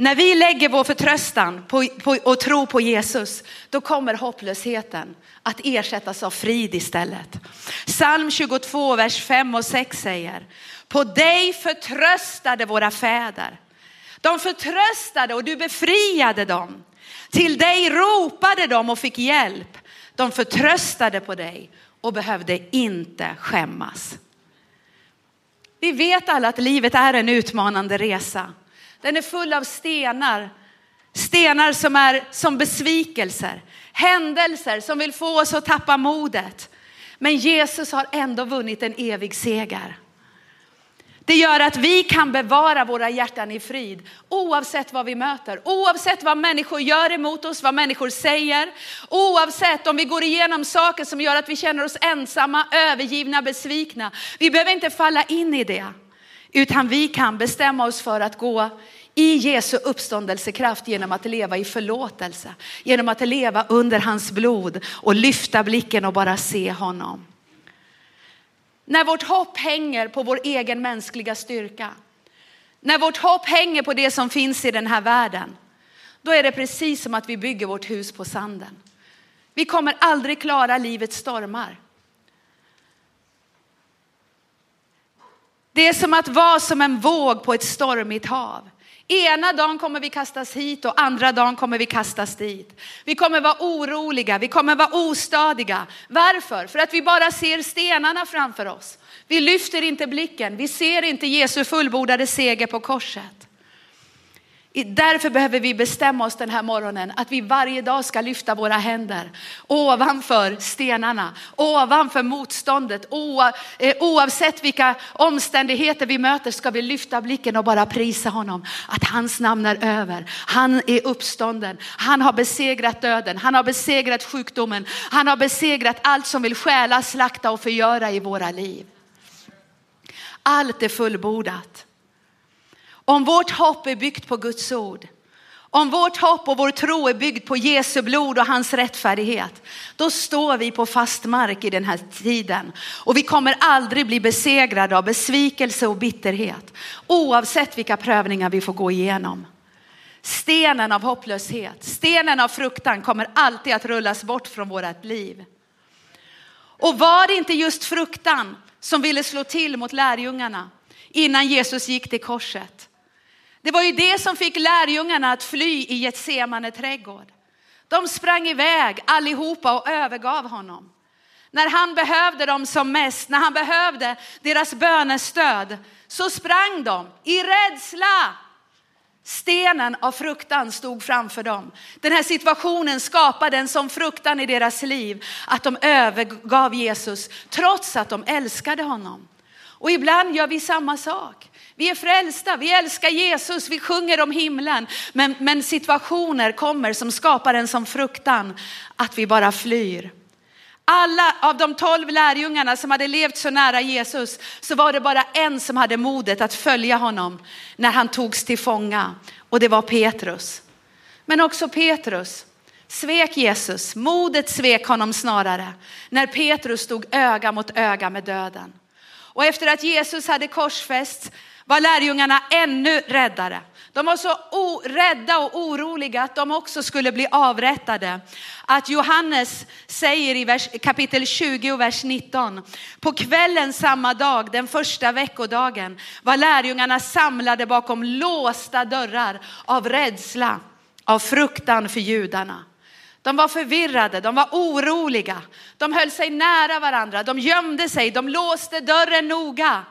[0.00, 5.60] När vi lägger vår förtröstan på, på, och tro på Jesus, då kommer hopplösheten att
[5.64, 7.38] ersättas av frid istället.
[7.86, 10.46] Psalm 22, vers 5 och 6 säger,
[10.88, 13.60] på dig förtröstade våra fäder.
[14.20, 16.84] De förtröstade och du befriade dem.
[17.30, 19.78] Till dig ropade de och fick hjälp.
[20.16, 24.18] De förtröstade på dig och behövde inte skämmas.
[25.80, 28.52] Vi vet alla att livet är en utmanande resa.
[29.00, 30.50] Den är full av stenar.
[31.12, 36.68] Stenar som är som besvikelser, händelser som vill få oss att tappa modet.
[37.18, 39.98] Men Jesus har ändå vunnit en evig seger.
[41.24, 46.22] Det gör att vi kan bevara våra hjärtan i frid oavsett vad vi möter, oavsett
[46.22, 48.68] vad människor gör emot oss, vad människor säger,
[49.08, 54.10] oavsett om vi går igenom saker som gör att vi känner oss ensamma, övergivna, besvikna.
[54.38, 55.86] Vi behöver inte falla in i det,
[56.52, 58.70] utan vi kan bestämma oss för att gå
[59.14, 65.14] i Jesu uppståndelsekraft genom att leva i förlåtelse, genom att leva under hans blod och
[65.14, 67.26] lyfta blicken och bara se honom.
[68.84, 71.90] När vårt hopp hänger på vår egen mänskliga styrka,
[72.80, 75.56] när vårt hopp hänger på det som finns i den här världen,
[76.22, 78.76] då är det precis som att vi bygger vårt hus på sanden.
[79.54, 81.78] Vi kommer aldrig klara livets stormar.
[85.80, 88.70] Det är som att vara som en våg på ett stormigt hav.
[89.08, 92.80] Ena dagen kommer vi kastas hit och andra dagen kommer vi kastas dit.
[93.04, 95.86] Vi kommer vara oroliga, vi kommer vara ostadiga.
[96.08, 96.66] Varför?
[96.66, 98.98] För att vi bara ser stenarna framför oss.
[99.28, 103.49] Vi lyfter inte blicken, vi ser inte Jesu fullbordade seger på korset.
[104.72, 108.74] Därför behöver vi bestämma oss den här morgonen att vi varje dag ska lyfta våra
[108.74, 109.30] händer
[109.66, 113.06] ovanför stenarna, ovanför motståndet.
[113.78, 118.64] Eh, oavsett vilka omständigheter vi möter ska vi lyfta blicken och bara prisa honom.
[118.88, 120.24] Att hans namn är över.
[120.46, 121.78] Han är uppstånden.
[121.82, 123.38] Han har besegrat döden.
[123.38, 124.86] Han har besegrat sjukdomen.
[125.10, 128.86] Han har besegrat allt som vill stjäla, slakta och förgöra i våra liv.
[130.42, 131.86] Allt är fullbordat.
[133.10, 135.08] Om vårt hopp är byggt på Guds ord,
[135.70, 139.62] om vårt hopp och vår tro är byggd på Jesu blod och hans rättfärdighet,
[139.96, 142.72] då står vi på fast mark i den här tiden.
[143.04, 146.72] Och vi kommer aldrig bli besegrade av besvikelse och bitterhet,
[147.06, 149.46] oavsett vilka prövningar vi får gå igenom.
[150.22, 155.44] Stenen av hopplöshet, stenen av fruktan kommer alltid att rullas bort från vårt liv.
[156.78, 160.70] Och var det inte just fruktan som ville slå till mot lärjungarna
[161.08, 162.86] innan Jesus gick till korset?
[163.62, 167.32] Det var ju det som fick lärjungarna att fly i Getsemane trädgård.
[167.88, 170.92] De sprang iväg allihopa och övergav honom.
[171.50, 177.42] När han behövde dem som mest, när han behövde deras bönestöd, så sprang de i
[177.42, 178.34] rädsla.
[179.24, 181.70] Stenen av fruktan stod framför dem.
[182.00, 187.96] Den här situationen skapade en sån fruktan i deras liv att de övergav Jesus trots
[187.96, 189.28] att de älskade honom.
[189.62, 191.49] Och ibland gör vi samma sak.
[191.80, 194.86] Vi är frälsta, vi älskar Jesus, vi sjunger om himlen.
[195.12, 198.56] Men, men situationer kommer som skapar en sån fruktan
[198.96, 200.10] att vi bara flyr.
[200.84, 205.22] Alla av de tolv lärjungarna som hade levt så nära Jesus så var det bara
[205.22, 207.42] en som hade modet att följa honom
[207.76, 209.14] när han togs till fånga
[209.50, 210.62] och det var Petrus.
[211.26, 212.46] Men också Petrus
[212.88, 215.72] svek Jesus, modet svek honom snarare
[216.08, 218.72] när Petrus stod öga mot öga med döden.
[219.12, 221.30] Och efter att Jesus hade korsfästs
[221.70, 223.60] var lärjungarna ännu räddare.
[223.92, 224.38] De var så
[224.84, 228.20] rädda och oroliga att de också skulle bli avrättade.
[228.66, 232.62] Att Johannes säger i vers, kapitel 20 och vers 19.
[233.00, 240.60] På kvällen samma dag, den första veckodagen, var lärjungarna samlade bakom låsta dörrar av rädsla,
[241.04, 242.64] av fruktan för judarna.
[243.22, 245.42] De var förvirrade, de var oroliga,
[245.76, 249.84] de höll sig nära varandra, de gömde sig, de låste dörren noga.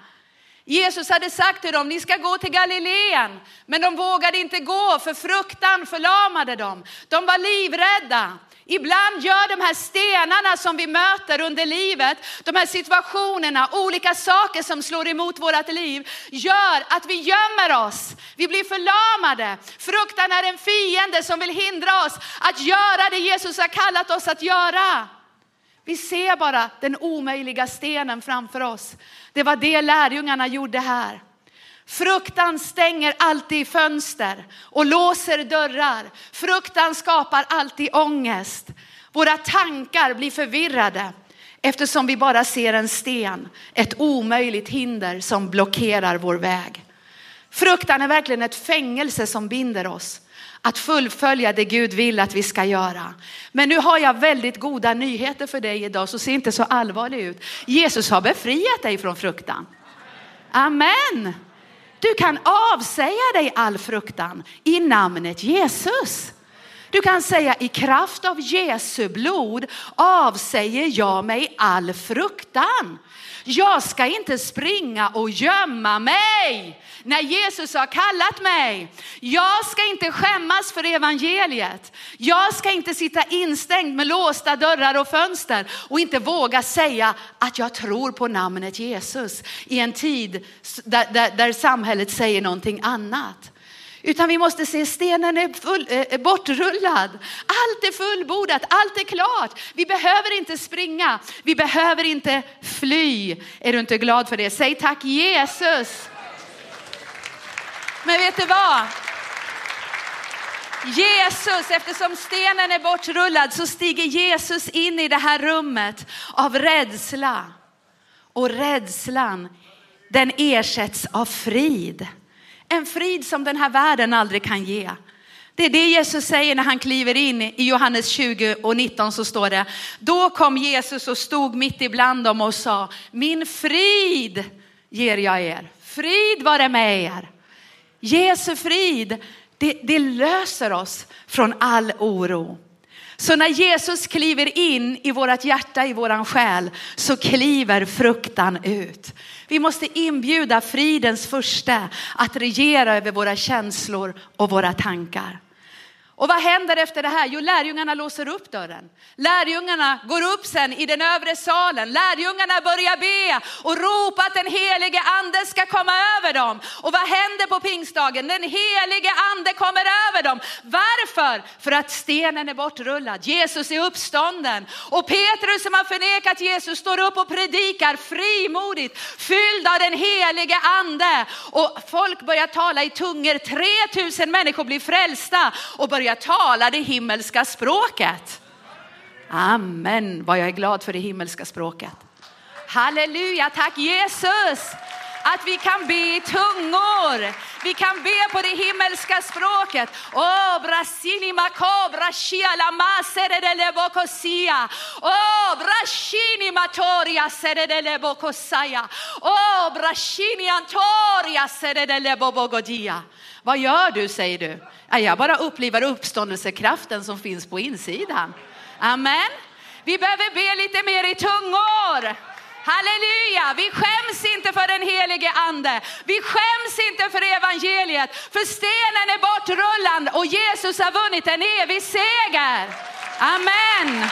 [0.69, 3.39] Jesus hade sagt till dem, ni ska gå till Galileen.
[3.65, 6.83] Men de vågade inte gå för fruktan förlamade dem.
[7.07, 8.37] De var livrädda.
[8.65, 14.63] Ibland gör de här stenarna som vi möter under livet, de här situationerna, olika saker
[14.63, 18.15] som slår emot vårt liv, gör att vi gömmer oss.
[18.35, 19.57] Vi blir förlamade.
[19.79, 24.27] Fruktan är en fiende som vill hindra oss att göra det Jesus har kallat oss
[24.27, 25.18] att göra.
[25.89, 28.95] Vi ser bara den omöjliga stenen framför oss.
[29.33, 31.23] Det var det lärjungarna gjorde här.
[31.85, 36.05] Fruktan stänger alltid fönster och låser dörrar.
[36.31, 38.67] Fruktan skapar alltid ångest.
[39.11, 41.13] Våra tankar blir förvirrade
[41.61, 46.85] eftersom vi bara ser en sten, ett omöjligt hinder som blockerar vår väg.
[47.49, 50.21] Fruktan är verkligen ett fängelse som binder oss
[50.61, 53.13] att fullfölja det Gud vill att vi ska göra.
[53.51, 57.19] Men nu har jag väldigt goda nyheter för dig idag, så se inte så allvarlig
[57.19, 57.43] ut.
[57.67, 59.65] Jesus har befriat dig från fruktan.
[60.51, 61.33] Amen.
[61.99, 62.39] Du kan
[62.73, 66.31] avsäga dig all fruktan i namnet Jesus.
[66.91, 72.99] Du kan säga i kraft av Jesu blod avsäger jag mig all fruktan.
[73.43, 78.93] Jag ska inte springa och gömma mig när Jesus har kallat mig.
[79.19, 81.95] Jag ska inte skämmas för evangeliet.
[82.17, 87.59] Jag ska inte sitta instängd med låsta dörrar och fönster och inte våga säga att
[87.59, 90.45] jag tror på namnet Jesus i en tid
[90.83, 93.48] där, där, där samhället säger någonting annat.
[94.01, 97.09] Utan vi måste se stenen är full, är bortrullad.
[97.45, 99.59] Allt är fullbordat, allt är klart.
[99.73, 103.35] Vi behöver inte springa, vi behöver inte fly.
[103.59, 104.49] Är du inte glad för det?
[104.49, 106.09] Säg tack Jesus.
[108.03, 108.81] Men vet du vad?
[110.85, 117.45] Jesus, eftersom stenen är bortrullad så stiger Jesus in i det här rummet av rädsla.
[118.33, 119.49] Och rädslan
[120.09, 122.07] den ersätts av frid.
[122.69, 124.89] En frid som den här världen aldrig kan ge.
[125.55, 129.25] Det är det Jesus säger när han kliver in i Johannes 20 och 19 så
[129.25, 129.65] står det.
[129.99, 134.43] Då kom Jesus och stod mitt ibland dem och sa, min frid
[134.89, 135.71] ger jag er.
[135.81, 137.31] Frid vare med er.
[137.99, 139.17] Jesu frid,
[139.57, 142.57] det, det löser oss från all oro.
[143.19, 149.13] Så när Jesus kliver in i vårt hjärta, i våran själ, så kliver fruktan ut.
[149.47, 155.39] Vi måste inbjuda fridens första att regera över våra känslor och våra tankar.
[156.19, 157.27] Och vad händer efter det här?
[157.27, 158.89] Jo, lärjungarna låser upp dörren.
[159.15, 161.91] Lärjungarna går upp sen i den övre salen.
[161.91, 166.59] Lärjungarna börjar be och ropa att den helige ande ska komma över dem.
[166.81, 168.27] Och vad händer på pingstdagen?
[168.27, 170.39] Den helige ande kommer över dem.
[170.63, 171.43] Varför?
[171.59, 173.25] För att stenen är bortrullad.
[173.27, 174.65] Jesus är uppstånden.
[174.89, 180.57] Och Petrus som har förnekat Jesus står upp och predikar frimodigt, fylld av den helige
[180.79, 181.25] ande.
[181.51, 183.37] Och folk börjar tala i tungor.
[183.37, 188.41] 3000 människor blir frälsta och börjar börja tala det himmelska språket.
[189.29, 191.93] Amen, vad jag är glad för det himmelska språket.
[192.67, 194.75] Halleluja, tack Jesus
[195.23, 197.33] att vi kan be i tungor.
[197.63, 199.89] Vi kan be på det himmelska språket.
[200.13, 202.71] Oh, brasini makobra shiala
[203.75, 204.69] bokosia.
[205.61, 208.87] Brashini matoria bokosaya.
[209.73, 213.03] Brashini antoria bobogodia.
[213.49, 214.59] Vad gör du, säger du?
[214.99, 218.33] Jag bara upplivar uppståndelsekraften som finns på insidan.
[218.79, 219.29] Amen.
[219.83, 222.15] Vi behöver be lite mer i tungor.
[222.69, 223.53] Halleluja!
[223.57, 225.81] Vi skäms inte för den helige ande.
[226.05, 228.15] Vi skäms inte för evangeliet.
[228.15, 232.69] För stenen är bortrullad och Jesus har vunnit en evig seger.
[233.19, 234.09] Amen.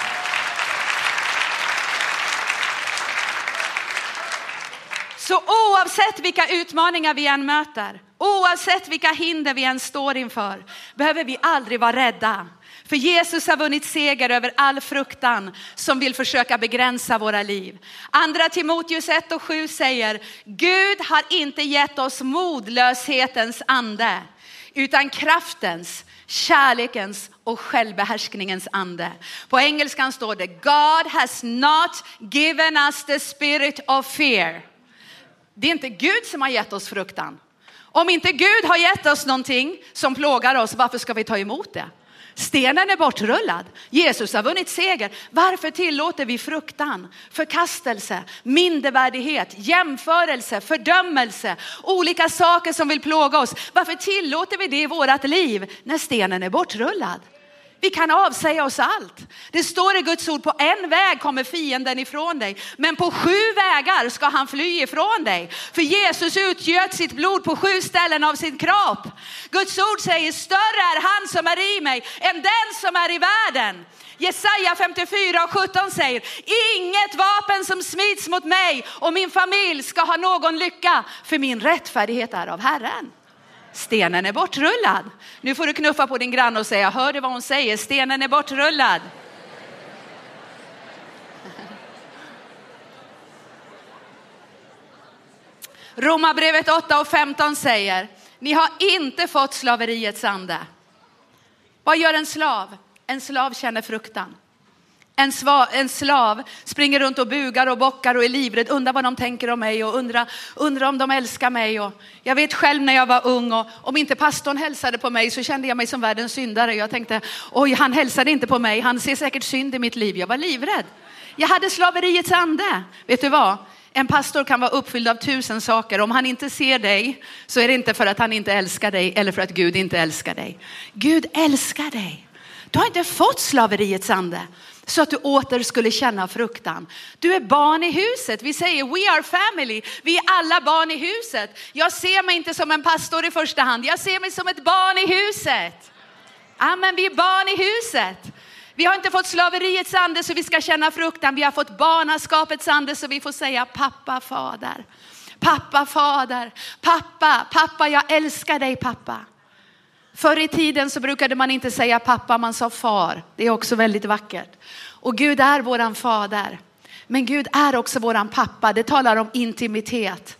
[5.17, 10.65] Så oavsett vilka utmaningar vi än möter, oavsett vilka hinder vi än står inför,
[10.95, 12.47] behöver vi aldrig vara rädda.
[12.85, 17.77] För Jesus har vunnit seger över all fruktan som vill försöka begränsa våra liv.
[18.11, 24.21] Andra Timoteus 1 och 7 säger, Gud har inte gett oss modlöshetens ande,
[24.73, 29.11] utan kraftens, kärlekens och självbehärskningens ande.
[29.49, 34.61] På engelskan står det, God has not given us the spirit of fear
[35.53, 37.39] Det är inte Gud som har gett oss fruktan.
[37.97, 41.73] Om inte Gud har gett oss någonting som plågar oss, varför ska vi ta emot
[41.73, 41.85] det?
[42.35, 43.65] Stenen är bortrullad.
[43.89, 45.11] Jesus har vunnit seger.
[45.31, 53.53] Varför tillåter vi fruktan, förkastelse, mindervärdighet, jämförelse, fördömelse, olika saker som vill plåga oss?
[53.73, 57.19] Varför tillåter vi det i vårt liv när stenen är bortrullad?
[57.81, 59.27] Vi kan avsäga oss allt.
[59.51, 63.53] Det står i Guds ord, på en väg kommer fienden ifrån dig, men på sju
[63.55, 65.49] vägar ska han fly ifrån dig.
[65.73, 69.07] För Jesus utgöt sitt blod på sju ställen av sin kropp.
[69.49, 73.19] Guds ord säger, större är han som är i mig än den som är i
[73.19, 73.85] världen.
[74.17, 76.21] Jesaja 54 och 17 säger,
[76.77, 81.59] inget vapen som smids mot mig och min familj ska ha någon lycka, för min
[81.59, 83.11] rättfärdighet är av Herren.
[83.77, 85.09] Stenen är bortrullad.
[85.41, 87.77] Nu får du knuffa på din granne och säga, hör du vad hon säger?
[87.77, 89.01] Stenen är bortrullad.
[95.95, 98.07] Romarbrevet 8 och 15 säger,
[98.39, 100.57] ni har inte fått slaveriets ande.
[101.83, 102.77] Vad gör en slav?
[103.07, 104.35] En slav känner fruktan.
[105.19, 109.03] En, sva, en, slav springer runt och bugar och bockar och är livrädd, undrar vad
[109.03, 111.79] de tänker om mig och undrar, undrar om de älskar mig.
[111.79, 115.31] Och jag vet själv när jag var ung och om inte pastorn hälsade på mig
[115.31, 116.75] så kände jag mig som världens syndare.
[116.75, 120.17] Jag tänkte, oj han hälsade inte på mig, han ser säkert synd i mitt liv.
[120.17, 120.85] Jag var livrädd.
[121.35, 122.83] Jag hade slaveriets ande.
[123.07, 123.57] Vet du vad?
[123.93, 126.01] En pastor kan vara uppfylld av tusen saker.
[126.01, 129.13] Om han inte ser dig så är det inte för att han inte älskar dig
[129.15, 130.59] eller för att Gud inte älskar dig.
[130.93, 132.27] Gud älskar dig.
[132.71, 134.41] Du har inte fått slaveriets ande
[134.87, 136.87] så att du åter skulle känna fruktan.
[137.19, 138.43] Du är barn i huset.
[138.43, 139.81] Vi säger we are family.
[140.03, 141.57] Vi är alla barn i huset.
[141.73, 143.85] Jag ser mig inte som en pastor i första hand.
[143.85, 145.91] Jag ser mig som ett barn i huset.
[146.57, 148.33] Amen, vi är barn i huset.
[148.75, 151.35] Vi har inte fått slaveriets ande så vi ska känna fruktan.
[151.35, 154.85] Vi har fått barnaskapets ande så vi får säga pappa, fader.
[155.39, 156.51] Pappa, fader.
[156.81, 159.19] Pappa, pappa, jag älskar dig pappa.
[160.17, 163.23] Förr i tiden så brukade man inte säga pappa, man sa far.
[163.35, 164.49] Det är också väldigt vackert.
[164.79, 166.59] Och Gud är våran fader.
[167.07, 168.73] Men Gud är också våran pappa.
[168.73, 170.37] Det talar om intimitet.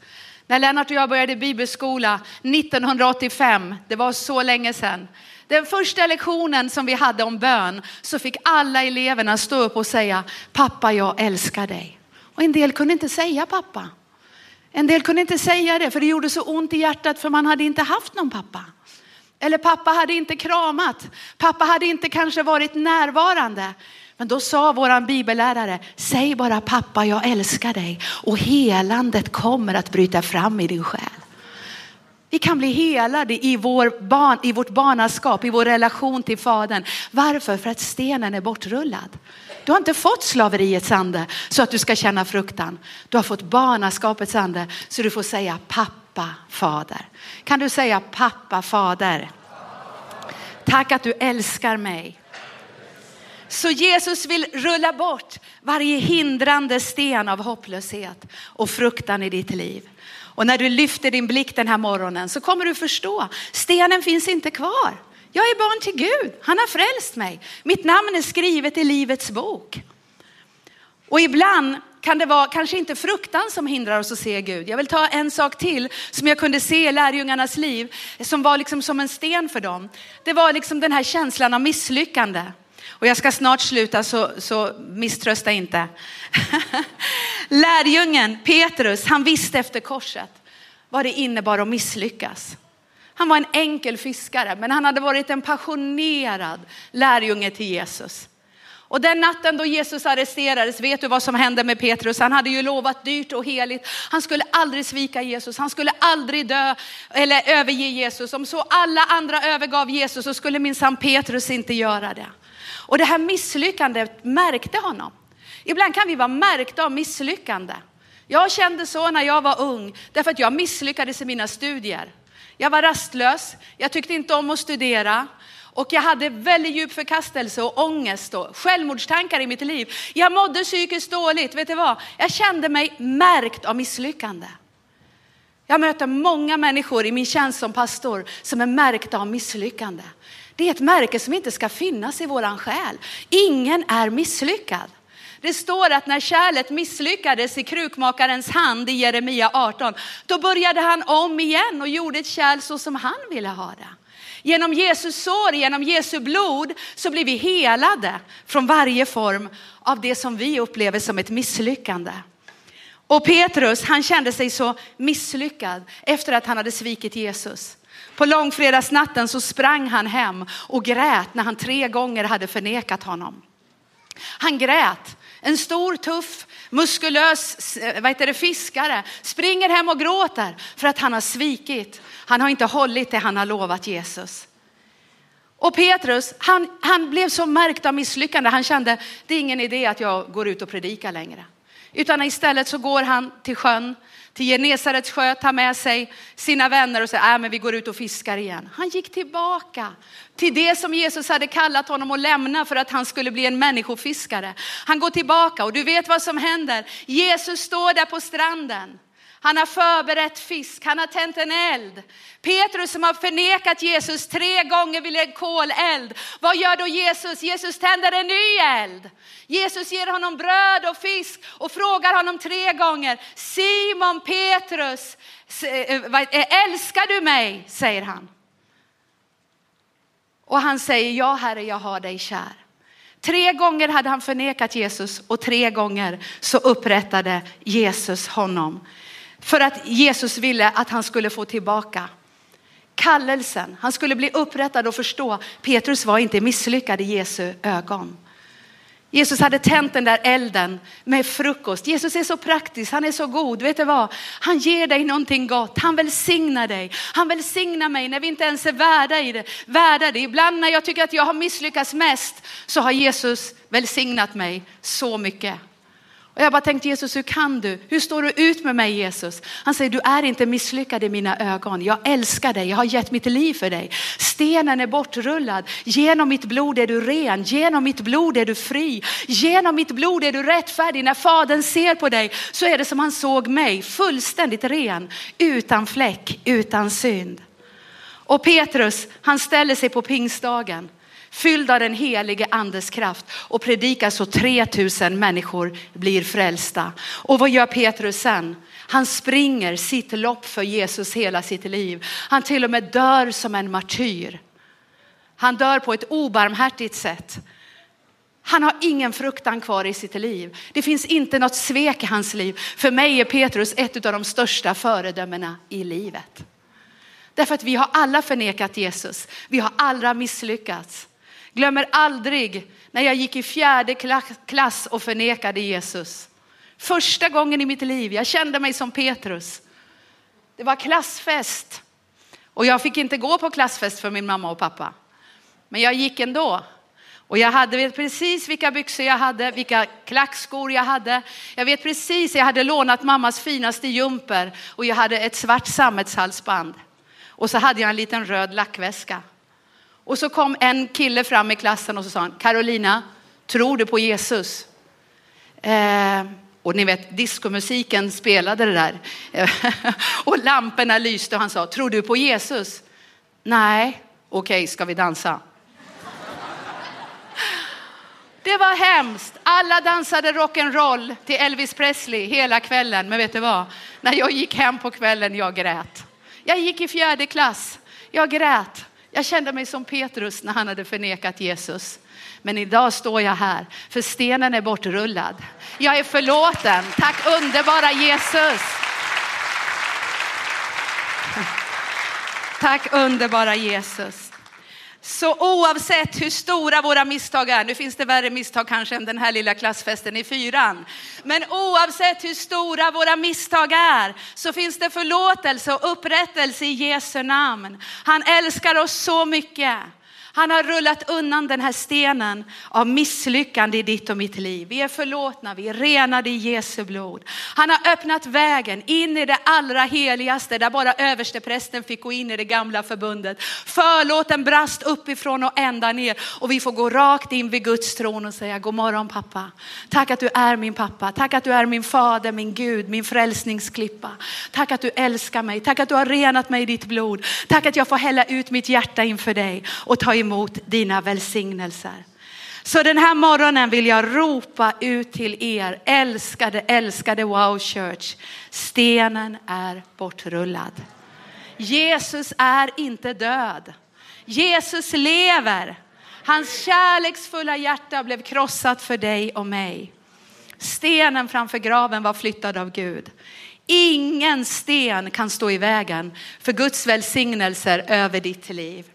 [0.47, 5.07] När Lennart och jag började bibelskola 1985, det var så länge sedan.
[5.47, 9.88] Den första lektionen som vi hade om bön så fick alla eleverna stå upp och
[9.88, 10.23] säga
[10.53, 11.99] pappa jag älskar dig.
[12.36, 13.89] Och en del kunde inte säga pappa.
[14.71, 17.45] En del kunde inte säga det för det gjorde så ont i hjärtat för man
[17.45, 18.63] hade inte haft någon pappa.
[19.39, 21.07] Eller pappa hade inte kramat.
[21.38, 23.73] Pappa hade inte kanske varit närvarande.
[24.17, 29.91] Men då sa våran bibellärare, säg bara pappa jag älskar dig och helandet kommer att
[29.91, 31.01] bryta fram i din själ.
[32.29, 36.83] Vi kan bli helade i, vår barn, i vårt barnaskap, i vår relation till Fadern.
[37.11, 37.57] Varför?
[37.57, 39.17] För att stenen är bortrullad.
[39.65, 42.79] Du har inte fått slaveriets ande så att du ska känna fruktan.
[43.09, 47.09] Du har fått barnaskapets ande så du får säga pappa, Pappa, fader.
[47.43, 49.32] Kan du säga pappa, fader?
[50.65, 52.20] Tack att du älskar mig.
[53.47, 59.89] Så Jesus vill rulla bort varje hindrande sten av hopplöshet och fruktan i ditt liv.
[60.09, 64.28] Och när du lyfter din blick den här morgonen så kommer du förstå, stenen finns
[64.28, 64.97] inte kvar.
[65.32, 67.39] Jag är barn till Gud, han har frälst mig.
[67.63, 69.82] Mitt namn är skrivet i livets bok.
[71.09, 71.76] Och ibland
[72.08, 74.70] kan det vara kanske inte fruktan som hindrar oss att se Gud.
[74.70, 78.58] Jag vill ta en sak till som jag kunde se i lärjungarnas liv som var
[78.58, 79.89] liksom som en sten för dem.
[80.24, 82.41] Det var liksom den här känslan av misslyckande.
[82.89, 85.88] Och jag ska snart sluta så, så misströsta inte.
[87.49, 90.32] Lärjungen Petrus, han visste efter korset
[90.89, 92.58] vad det innebar att misslyckas.
[93.14, 96.60] Han var en enkel fiskare, men han hade varit en passionerad
[96.91, 98.30] lärjunge till Jesus.
[98.89, 102.19] Och den natten då Jesus arresterades, vet du vad som hände med Petrus?
[102.19, 103.88] Han hade ju lovat dyrt och heligt.
[104.11, 106.75] Han skulle aldrig svika Jesus, han skulle aldrig dö
[107.09, 108.33] eller överge Jesus.
[108.33, 112.27] Om så alla andra övergav Jesus så skulle minsann Petrus inte göra det.
[112.88, 115.11] Och det här misslyckandet märkte honom.
[115.63, 117.73] Ibland kan vi vara märkta av misslyckande.
[118.27, 122.11] Jag kände så när jag var ung, därför att jag misslyckades i mina studier.
[122.57, 125.27] Jag var rastlös, jag tyckte inte om att studera.
[125.78, 129.93] Och jag hade väldigt djup förkastelse och ångest och självmordstankar i mitt liv.
[130.13, 131.55] Jag mådde psykiskt dåligt.
[131.55, 131.97] Vet du vad?
[132.17, 134.47] Jag kände mig märkt av misslyckande.
[135.67, 140.03] Jag möter många människor i min tjänst som pastor som är märkta av misslyckande.
[140.55, 142.97] Det är ett märke som inte ska finnas i våran själ.
[143.30, 144.91] Ingen är misslyckad.
[145.41, 149.93] Det står att när kärlet misslyckades i krukmakarens hand i Jeremia 18,
[150.25, 154.07] då började han om igen och gjorde ett kärl så som han ville ha det.
[154.48, 160.16] Genom Jesus sår, genom Jesu blod så blir vi helade från varje form av det
[160.16, 162.12] som vi upplever som ett misslyckande.
[163.08, 167.78] Och Petrus, han kände sig så misslyckad efter att han hade svikit Jesus.
[168.16, 173.41] På långfredagsnatten så sprang han hem och grät när han tre gånger hade förnekat honom.
[174.39, 175.18] Han grät.
[175.41, 181.13] En stor, tuff, muskulös vad heter det, fiskare springer hem och gråter för att han
[181.13, 182.01] har svikit.
[182.26, 184.47] Han har inte hållit det han har lovat Jesus.
[185.57, 188.49] Och Petrus, han, han blev så märkt av misslyckande.
[188.49, 188.97] Han kände,
[189.28, 191.45] det är ingen idé att jag går ut och predikar längre.
[191.93, 193.95] Utan istället så går han till sjön,
[194.38, 197.88] till Genesarets sjö, tar med sig sina vänner och säger, äh, men vi går ut
[197.88, 198.69] och fiskar igen.
[198.73, 199.93] Han gick tillbaka
[200.35, 203.59] till det som Jesus hade kallat honom att lämna för att han skulle bli en
[203.59, 204.53] människofiskare.
[204.85, 206.85] Han går tillbaka och du vet vad som händer.
[207.05, 208.99] Jesus står där på stranden.
[209.39, 212.03] Han har förberett fisk, han har tänt en eld.
[212.41, 216.13] Petrus som har förnekat Jesus tre gånger vid en koleld.
[216.39, 217.43] Vad gör då Jesus?
[217.43, 219.09] Jesus tänder en ny eld.
[219.47, 223.19] Jesus ger honom bröd och fisk och frågar honom tre gånger.
[223.35, 225.17] Simon Petrus,
[225.63, 227.63] eh, eh, älskar du mig?
[227.67, 228.29] säger han.
[230.45, 232.53] Och han säger, ja Herre, jag har dig kär.
[233.21, 238.88] Tre gånger hade han förnekat Jesus och tre gånger så upprättade Jesus honom.
[239.39, 242.09] För att Jesus ville att han skulle få tillbaka
[242.97, 243.77] kallelsen.
[243.79, 245.39] Han skulle bli upprättad och förstå.
[245.61, 248.17] Petrus var inte misslyckad i Jesu ögon.
[249.11, 251.88] Jesus hade tänt den där elden med frukost.
[251.88, 253.61] Jesus är så praktisk, han är så god.
[253.61, 254.13] Vet du vad?
[254.39, 255.79] Han ger dig någonting gott.
[255.79, 256.91] Han välsignar dig.
[257.13, 259.43] Han välsignar mig när vi inte ens är värda i det.
[259.65, 260.19] Värda det.
[260.19, 265.17] Ibland när jag tycker att jag har misslyckats mest så har Jesus välsignat mig så
[265.17, 265.55] mycket.
[266.38, 267.79] Och jag bara tänkte Jesus, hur kan du?
[267.88, 269.41] Hur står du ut med mig Jesus?
[269.45, 271.81] Han säger, du är inte misslyckad i mina ögon.
[271.81, 273.91] Jag älskar dig, jag har gett mitt liv för dig.
[274.17, 275.63] Stenen är bortrullad.
[275.83, 279.03] Genom mitt blod är du ren, genom mitt blod är du fri.
[279.27, 281.03] Genom mitt blod är du rättfärdig.
[281.03, 285.88] När fadern ser på dig så är det som han såg mig, fullständigt ren, utan
[285.88, 287.41] fläck, utan synd.
[288.09, 290.89] Och Petrus, han ställer sig på pingstdagen
[291.38, 296.91] fylld av den helige andes kraft och predikar så 3000 människor blir frälsta.
[296.99, 298.55] Och vad gör Petrus sen?
[298.69, 302.05] Han springer sitt lopp för Jesus hela sitt liv.
[302.05, 304.39] Han till och med dör som en martyr.
[305.35, 307.38] Han dör på ett obarmhärtigt sätt.
[308.41, 310.57] Han har ingen fruktan kvar i sitt liv.
[310.73, 312.59] Det finns inte något svek i hans liv.
[312.77, 316.45] För mig är Petrus ett av de största föredömena i livet.
[317.33, 319.27] Därför att vi har alla förnekat Jesus.
[319.47, 321.07] Vi har alla misslyckats.
[321.58, 323.95] Glömmer aldrig när jag gick i fjärde
[324.45, 326.30] klass och förnekade Jesus.
[326.78, 329.62] Första gången i mitt liv, jag kände mig som Petrus.
[330.55, 331.84] Det var klassfest
[332.53, 334.93] och jag fick inte gå på klassfest för min mamma och pappa.
[335.70, 336.64] Men jag gick ändå.
[337.16, 341.22] Och jag hade vet precis vilka byxor jag hade, vilka klackskor jag hade.
[341.55, 346.74] Jag vet precis, jag hade lånat mammas finaste jumper och jag hade ett svart sammetshalsband.
[347.28, 349.22] Och så hade jag en liten röd lackväska.
[350.08, 353.03] Och så kom en kille fram i klassen och så sa han, Carolina,
[353.45, 354.68] tror du på Jesus?
[355.62, 356.24] Eh,
[356.62, 358.99] och ni vet, diskomusiken spelade det där.
[360.26, 362.84] och lamporna lyste och han sa, tror du på Jesus?
[363.43, 365.39] Nej, okej, okay, ska vi dansa?
[368.43, 369.34] Det var hemskt.
[369.43, 373.10] Alla dansade rock'n'roll till Elvis Presley hela kvällen.
[373.10, 373.66] Men vet du vad?
[374.01, 376.03] När jag gick hem på kvällen, jag grät.
[376.43, 377.80] Jag gick i fjärde klass.
[378.12, 378.86] Jag grät.
[379.18, 381.99] Jag kände mig som Petrus när han hade förnekat Jesus.
[382.41, 385.36] Men idag står jag här, för stenen är bortrullad.
[385.78, 386.84] Jag är förlåten.
[386.97, 388.61] Tack underbara Jesus.
[392.59, 394.26] Tack underbara Jesus.
[395.08, 399.18] Så oavsett hur stora våra misstag är, nu finns det värre misstag kanske än den
[399.18, 400.86] här lilla klassfesten i fyran.
[401.24, 407.24] Men oavsett hur stora våra misstag är så finns det förlåtelse och upprättelse i Jesu
[407.24, 407.82] namn.
[408.03, 409.78] Han älskar oss så mycket.
[410.38, 414.67] Han har rullat undan den här stenen av misslyckande i ditt och mitt liv.
[414.67, 417.23] Vi är förlåtna, vi är renade i Jesu blod.
[417.55, 422.31] Han har öppnat vägen in i det allra heligaste där bara översteprästen fick gå in
[422.31, 423.43] i det gamla förbundet.
[423.65, 428.25] Förlåten brast uppifrån och ända ner och vi får gå rakt in vid Guds tron
[428.25, 429.51] och säga god morgon pappa.
[429.89, 431.11] Tack att du är min pappa.
[431.11, 434.11] Tack att du är min fader, min Gud, min frälsningsklippa.
[434.51, 435.59] Tack att du älskar mig.
[435.59, 437.25] Tack att du har renat mig i ditt blod.
[437.47, 441.01] Tack att jag får hälla ut mitt hjärta inför dig och ta emot emot dina
[441.01, 442.05] välsignelser.
[442.63, 448.15] Så den här morgonen vill jag ropa ut till er, älskade, älskade Wow Church.
[448.49, 450.71] Stenen är bortrullad.
[451.57, 453.73] Jesus är inte död.
[454.25, 455.75] Jesus lever.
[456.23, 459.93] Hans kärleksfulla hjärta blev krossat för dig och mig.
[460.57, 463.11] Stenen framför graven var flyttad av Gud.
[463.65, 468.86] Ingen sten kan stå i vägen för Guds välsignelser över ditt liv.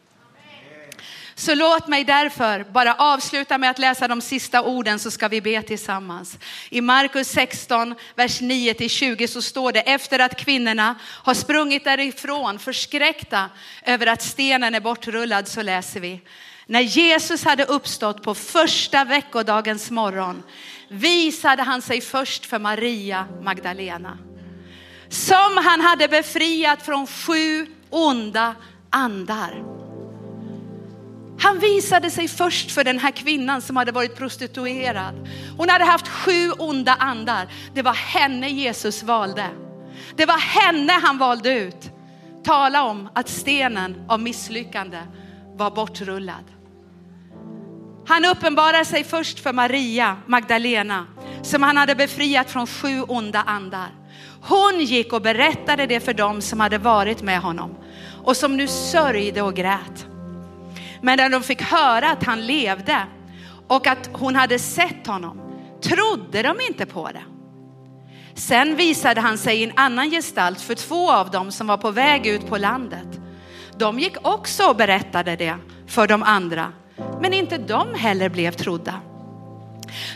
[1.43, 5.41] Så låt mig därför bara avsluta med att läsa de sista orden så ska vi
[5.41, 6.39] be tillsammans.
[6.71, 13.51] I Markus 16, vers 9-20 så står det efter att kvinnorna har sprungit därifrån förskräckta
[13.85, 16.21] över att stenen är bortrullad så läser vi.
[16.67, 20.43] När Jesus hade uppstått på första veckodagens morgon
[20.89, 24.19] visade han sig först för Maria Magdalena
[25.09, 28.55] som han hade befriat från sju onda
[28.91, 29.83] andar.
[31.39, 35.29] Han visade sig först för den här kvinnan som hade varit prostituerad.
[35.57, 37.49] Hon hade haft sju onda andar.
[37.75, 39.47] Det var henne Jesus valde.
[40.17, 41.91] Det var henne han valde ut.
[42.45, 44.99] Tala om att stenen av misslyckande
[45.55, 46.45] var bortrullad.
[48.07, 51.07] Han uppenbarar sig först för Maria Magdalena
[51.43, 53.91] som han hade befriat från sju onda andar.
[54.43, 57.75] Hon gick och berättade det för dem som hade varit med honom
[58.25, 60.07] och som nu sörjde och grät.
[61.03, 63.07] Men när de fick höra att han levde
[63.69, 65.41] och att hon hade sett honom
[65.81, 67.23] trodde de inte på det.
[68.35, 71.91] Sen visade han sig i en annan gestalt för två av dem som var på
[71.91, 73.21] väg ut på landet.
[73.79, 76.73] De gick också och berättade det för de andra,
[77.21, 79.01] men inte de heller blev trodda.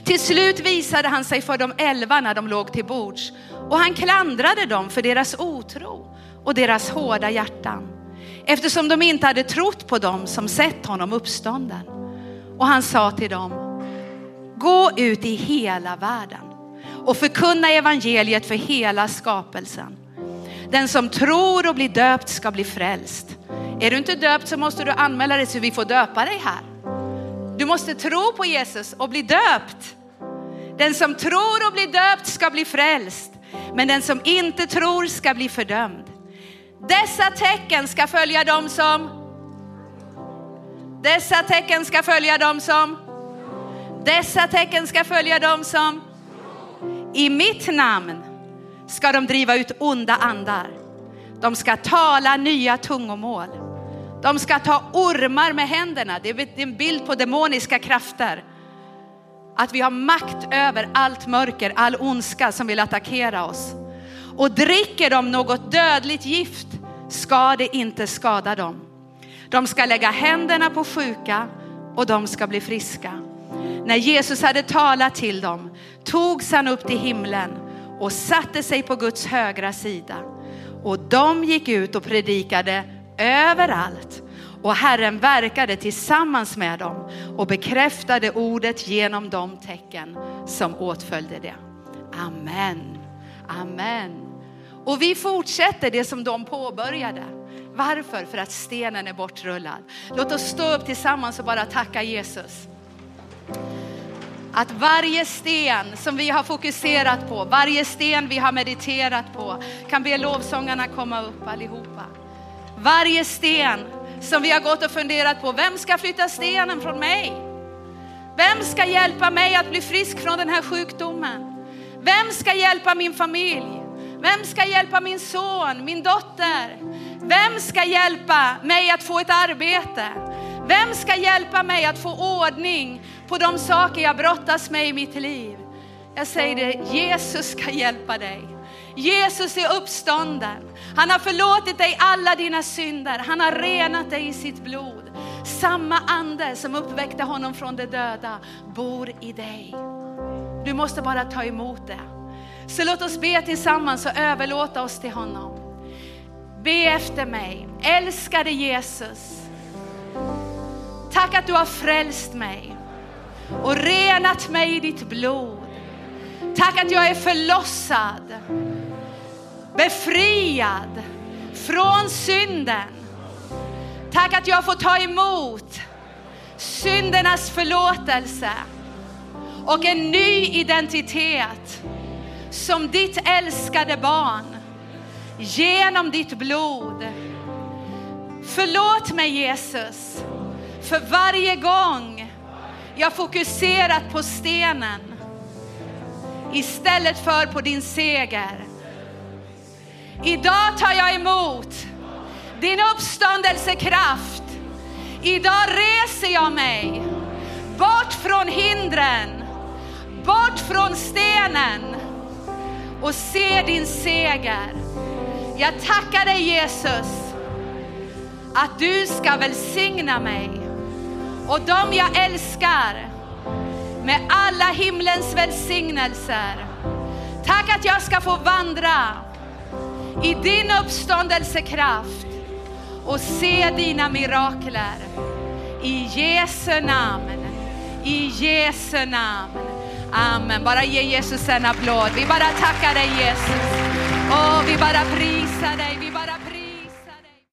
[0.05, 3.33] Till slut visade han sig för de elva när de låg till bords
[3.71, 7.96] och han klandrade dem för deras otro och deras hårda hjärtan
[8.47, 11.81] eftersom de inte hade trott på dem som sett honom uppstånden.
[12.59, 13.53] Och han sa till dem,
[14.57, 16.41] gå ut i hela världen
[17.07, 19.97] och förkunna evangeliet för hela skapelsen.
[20.71, 23.37] Den som tror och blir döpt ska bli frälst.
[23.81, 26.61] Är du inte döpt så måste du anmäla dig så vi får döpa dig här.
[27.59, 29.97] Du måste tro på Jesus och bli döpt.
[30.79, 33.33] Den som tror och blir döpt ska bli frälst,
[33.75, 36.16] men den som inte tror ska bli fördömd.
[36.81, 39.11] Dessa tecken ska följa dem som
[41.03, 42.97] Dessa tecken ska följa dem som
[44.05, 46.03] Dessa tecken ska följa dem som
[47.15, 48.23] I mitt namn
[48.87, 50.71] ska de driva ut onda andar.
[51.41, 53.49] De ska tala nya tungomål.
[54.23, 56.19] De ska ta ormar med händerna.
[56.23, 58.45] Det är en bild på demoniska krafter.
[59.57, 63.75] Att vi har makt över allt mörker, all ondska som vill attackera oss.
[64.37, 66.67] Och dricker de något dödligt gift
[67.09, 68.81] ska det inte skada dem.
[69.49, 71.49] De ska lägga händerna på sjuka
[71.97, 73.13] och de ska bli friska.
[73.85, 75.71] När Jesus hade talat till dem
[76.05, 77.51] togs han upp till himlen
[78.01, 80.17] och satte sig på Guds högra sida.
[80.83, 82.85] Och de gick ut och predikade
[83.19, 84.23] överallt
[84.63, 91.55] och Herren verkade tillsammans med dem och bekräftade ordet genom de tecken som åtföljde det.
[92.27, 92.99] Amen.
[93.49, 94.26] Amen.
[94.87, 97.25] Och vi fortsätter det som de påbörjade.
[97.75, 98.27] Varför?
[98.31, 99.79] För att stenen är bortrullad.
[100.17, 102.69] Låt oss stå upp tillsammans och bara tacka Jesus.
[104.53, 110.03] Att varje sten som vi har fokuserat på, varje sten vi har mediterat på, kan
[110.03, 112.05] be lovsångarna komma upp allihopa.
[112.79, 113.81] Varje sten
[114.21, 117.33] som vi har gått och funderat på, vem ska flytta stenen från mig?
[118.37, 121.65] Vem ska hjälpa mig att bli frisk från den här sjukdomen?
[122.01, 123.86] Vem ska hjälpa min familj?
[124.21, 126.79] Vem ska hjälpa min son, min dotter?
[127.21, 130.09] Vem ska hjälpa mig att få ett arbete?
[130.67, 135.15] Vem ska hjälpa mig att få ordning på de saker jag brottas med i mitt
[135.15, 135.59] liv?
[136.15, 138.49] Jag säger det, Jesus ska hjälpa dig.
[138.97, 140.63] Jesus är uppstånden.
[140.97, 143.19] Han har förlåtit dig alla dina synder.
[143.19, 145.11] Han har renat dig i sitt blod.
[145.45, 148.39] Samma ande som uppväckte honom från de döda
[148.75, 149.75] bor i dig.
[150.65, 152.16] Du måste bara ta emot det.
[152.69, 155.53] Så låt oss be tillsammans och överlåta oss till honom.
[156.63, 157.69] Be efter mig.
[157.83, 159.43] Älskade Jesus.
[161.13, 162.77] Tack att du har frälst mig
[163.63, 165.59] och renat mig i ditt blod.
[166.57, 168.35] Tack att jag är förlossad,
[169.77, 171.03] befriad
[171.55, 172.89] från synden.
[174.13, 175.81] Tack att jag får ta emot
[176.57, 178.51] syndernas förlåtelse
[179.67, 181.83] och en ny identitet
[182.51, 184.57] som ditt älskade barn
[185.39, 187.07] genom ditt blod.
[188.45, 190.25] Förlåt mig Jesus
[190.83, 192.33] för varje gång
[192.97, 195.01] jag fokuserat på stenen
[196.53, 198.65] istället för på din seger.
[200.25, 201.87] Idag tar jag emot
[202.61, 204.43] din uppståndelsekraft.
[205.23, 207.03] Idag reser jag mig
[207.79, 209.45] bort från hindren,
[210.25, 211.97] bort från stenen
[213.03, 214.75] och se din seger.
[215.57, 217.33] Jag tackar dig Jesus
[218.55, 220.51] att du ska välsigna mig
[221.49, 223.09] och de jag älskar
[224.05, 226.67] med alla himlens välsignelser.
[227.45, 229.27] Tack att jag ska få vandra
[230.23, 232.27] i din uppståndelsekraft
[233.07, 234.97] och se dina mirakler.
[235.83, 237.47] I Jesu namn,
[238.05, 239.76] i Jesu namn.
[240.13, 240.65] Amen.
[240.65, 242.11] Bara ge Jesus en applåd.
[242.17, 243.71] Vi bara tackar dig Jesus.
[244.31, 245.99] Åh, vi bara prisar dig.
[246.01, 246.37] Vi bara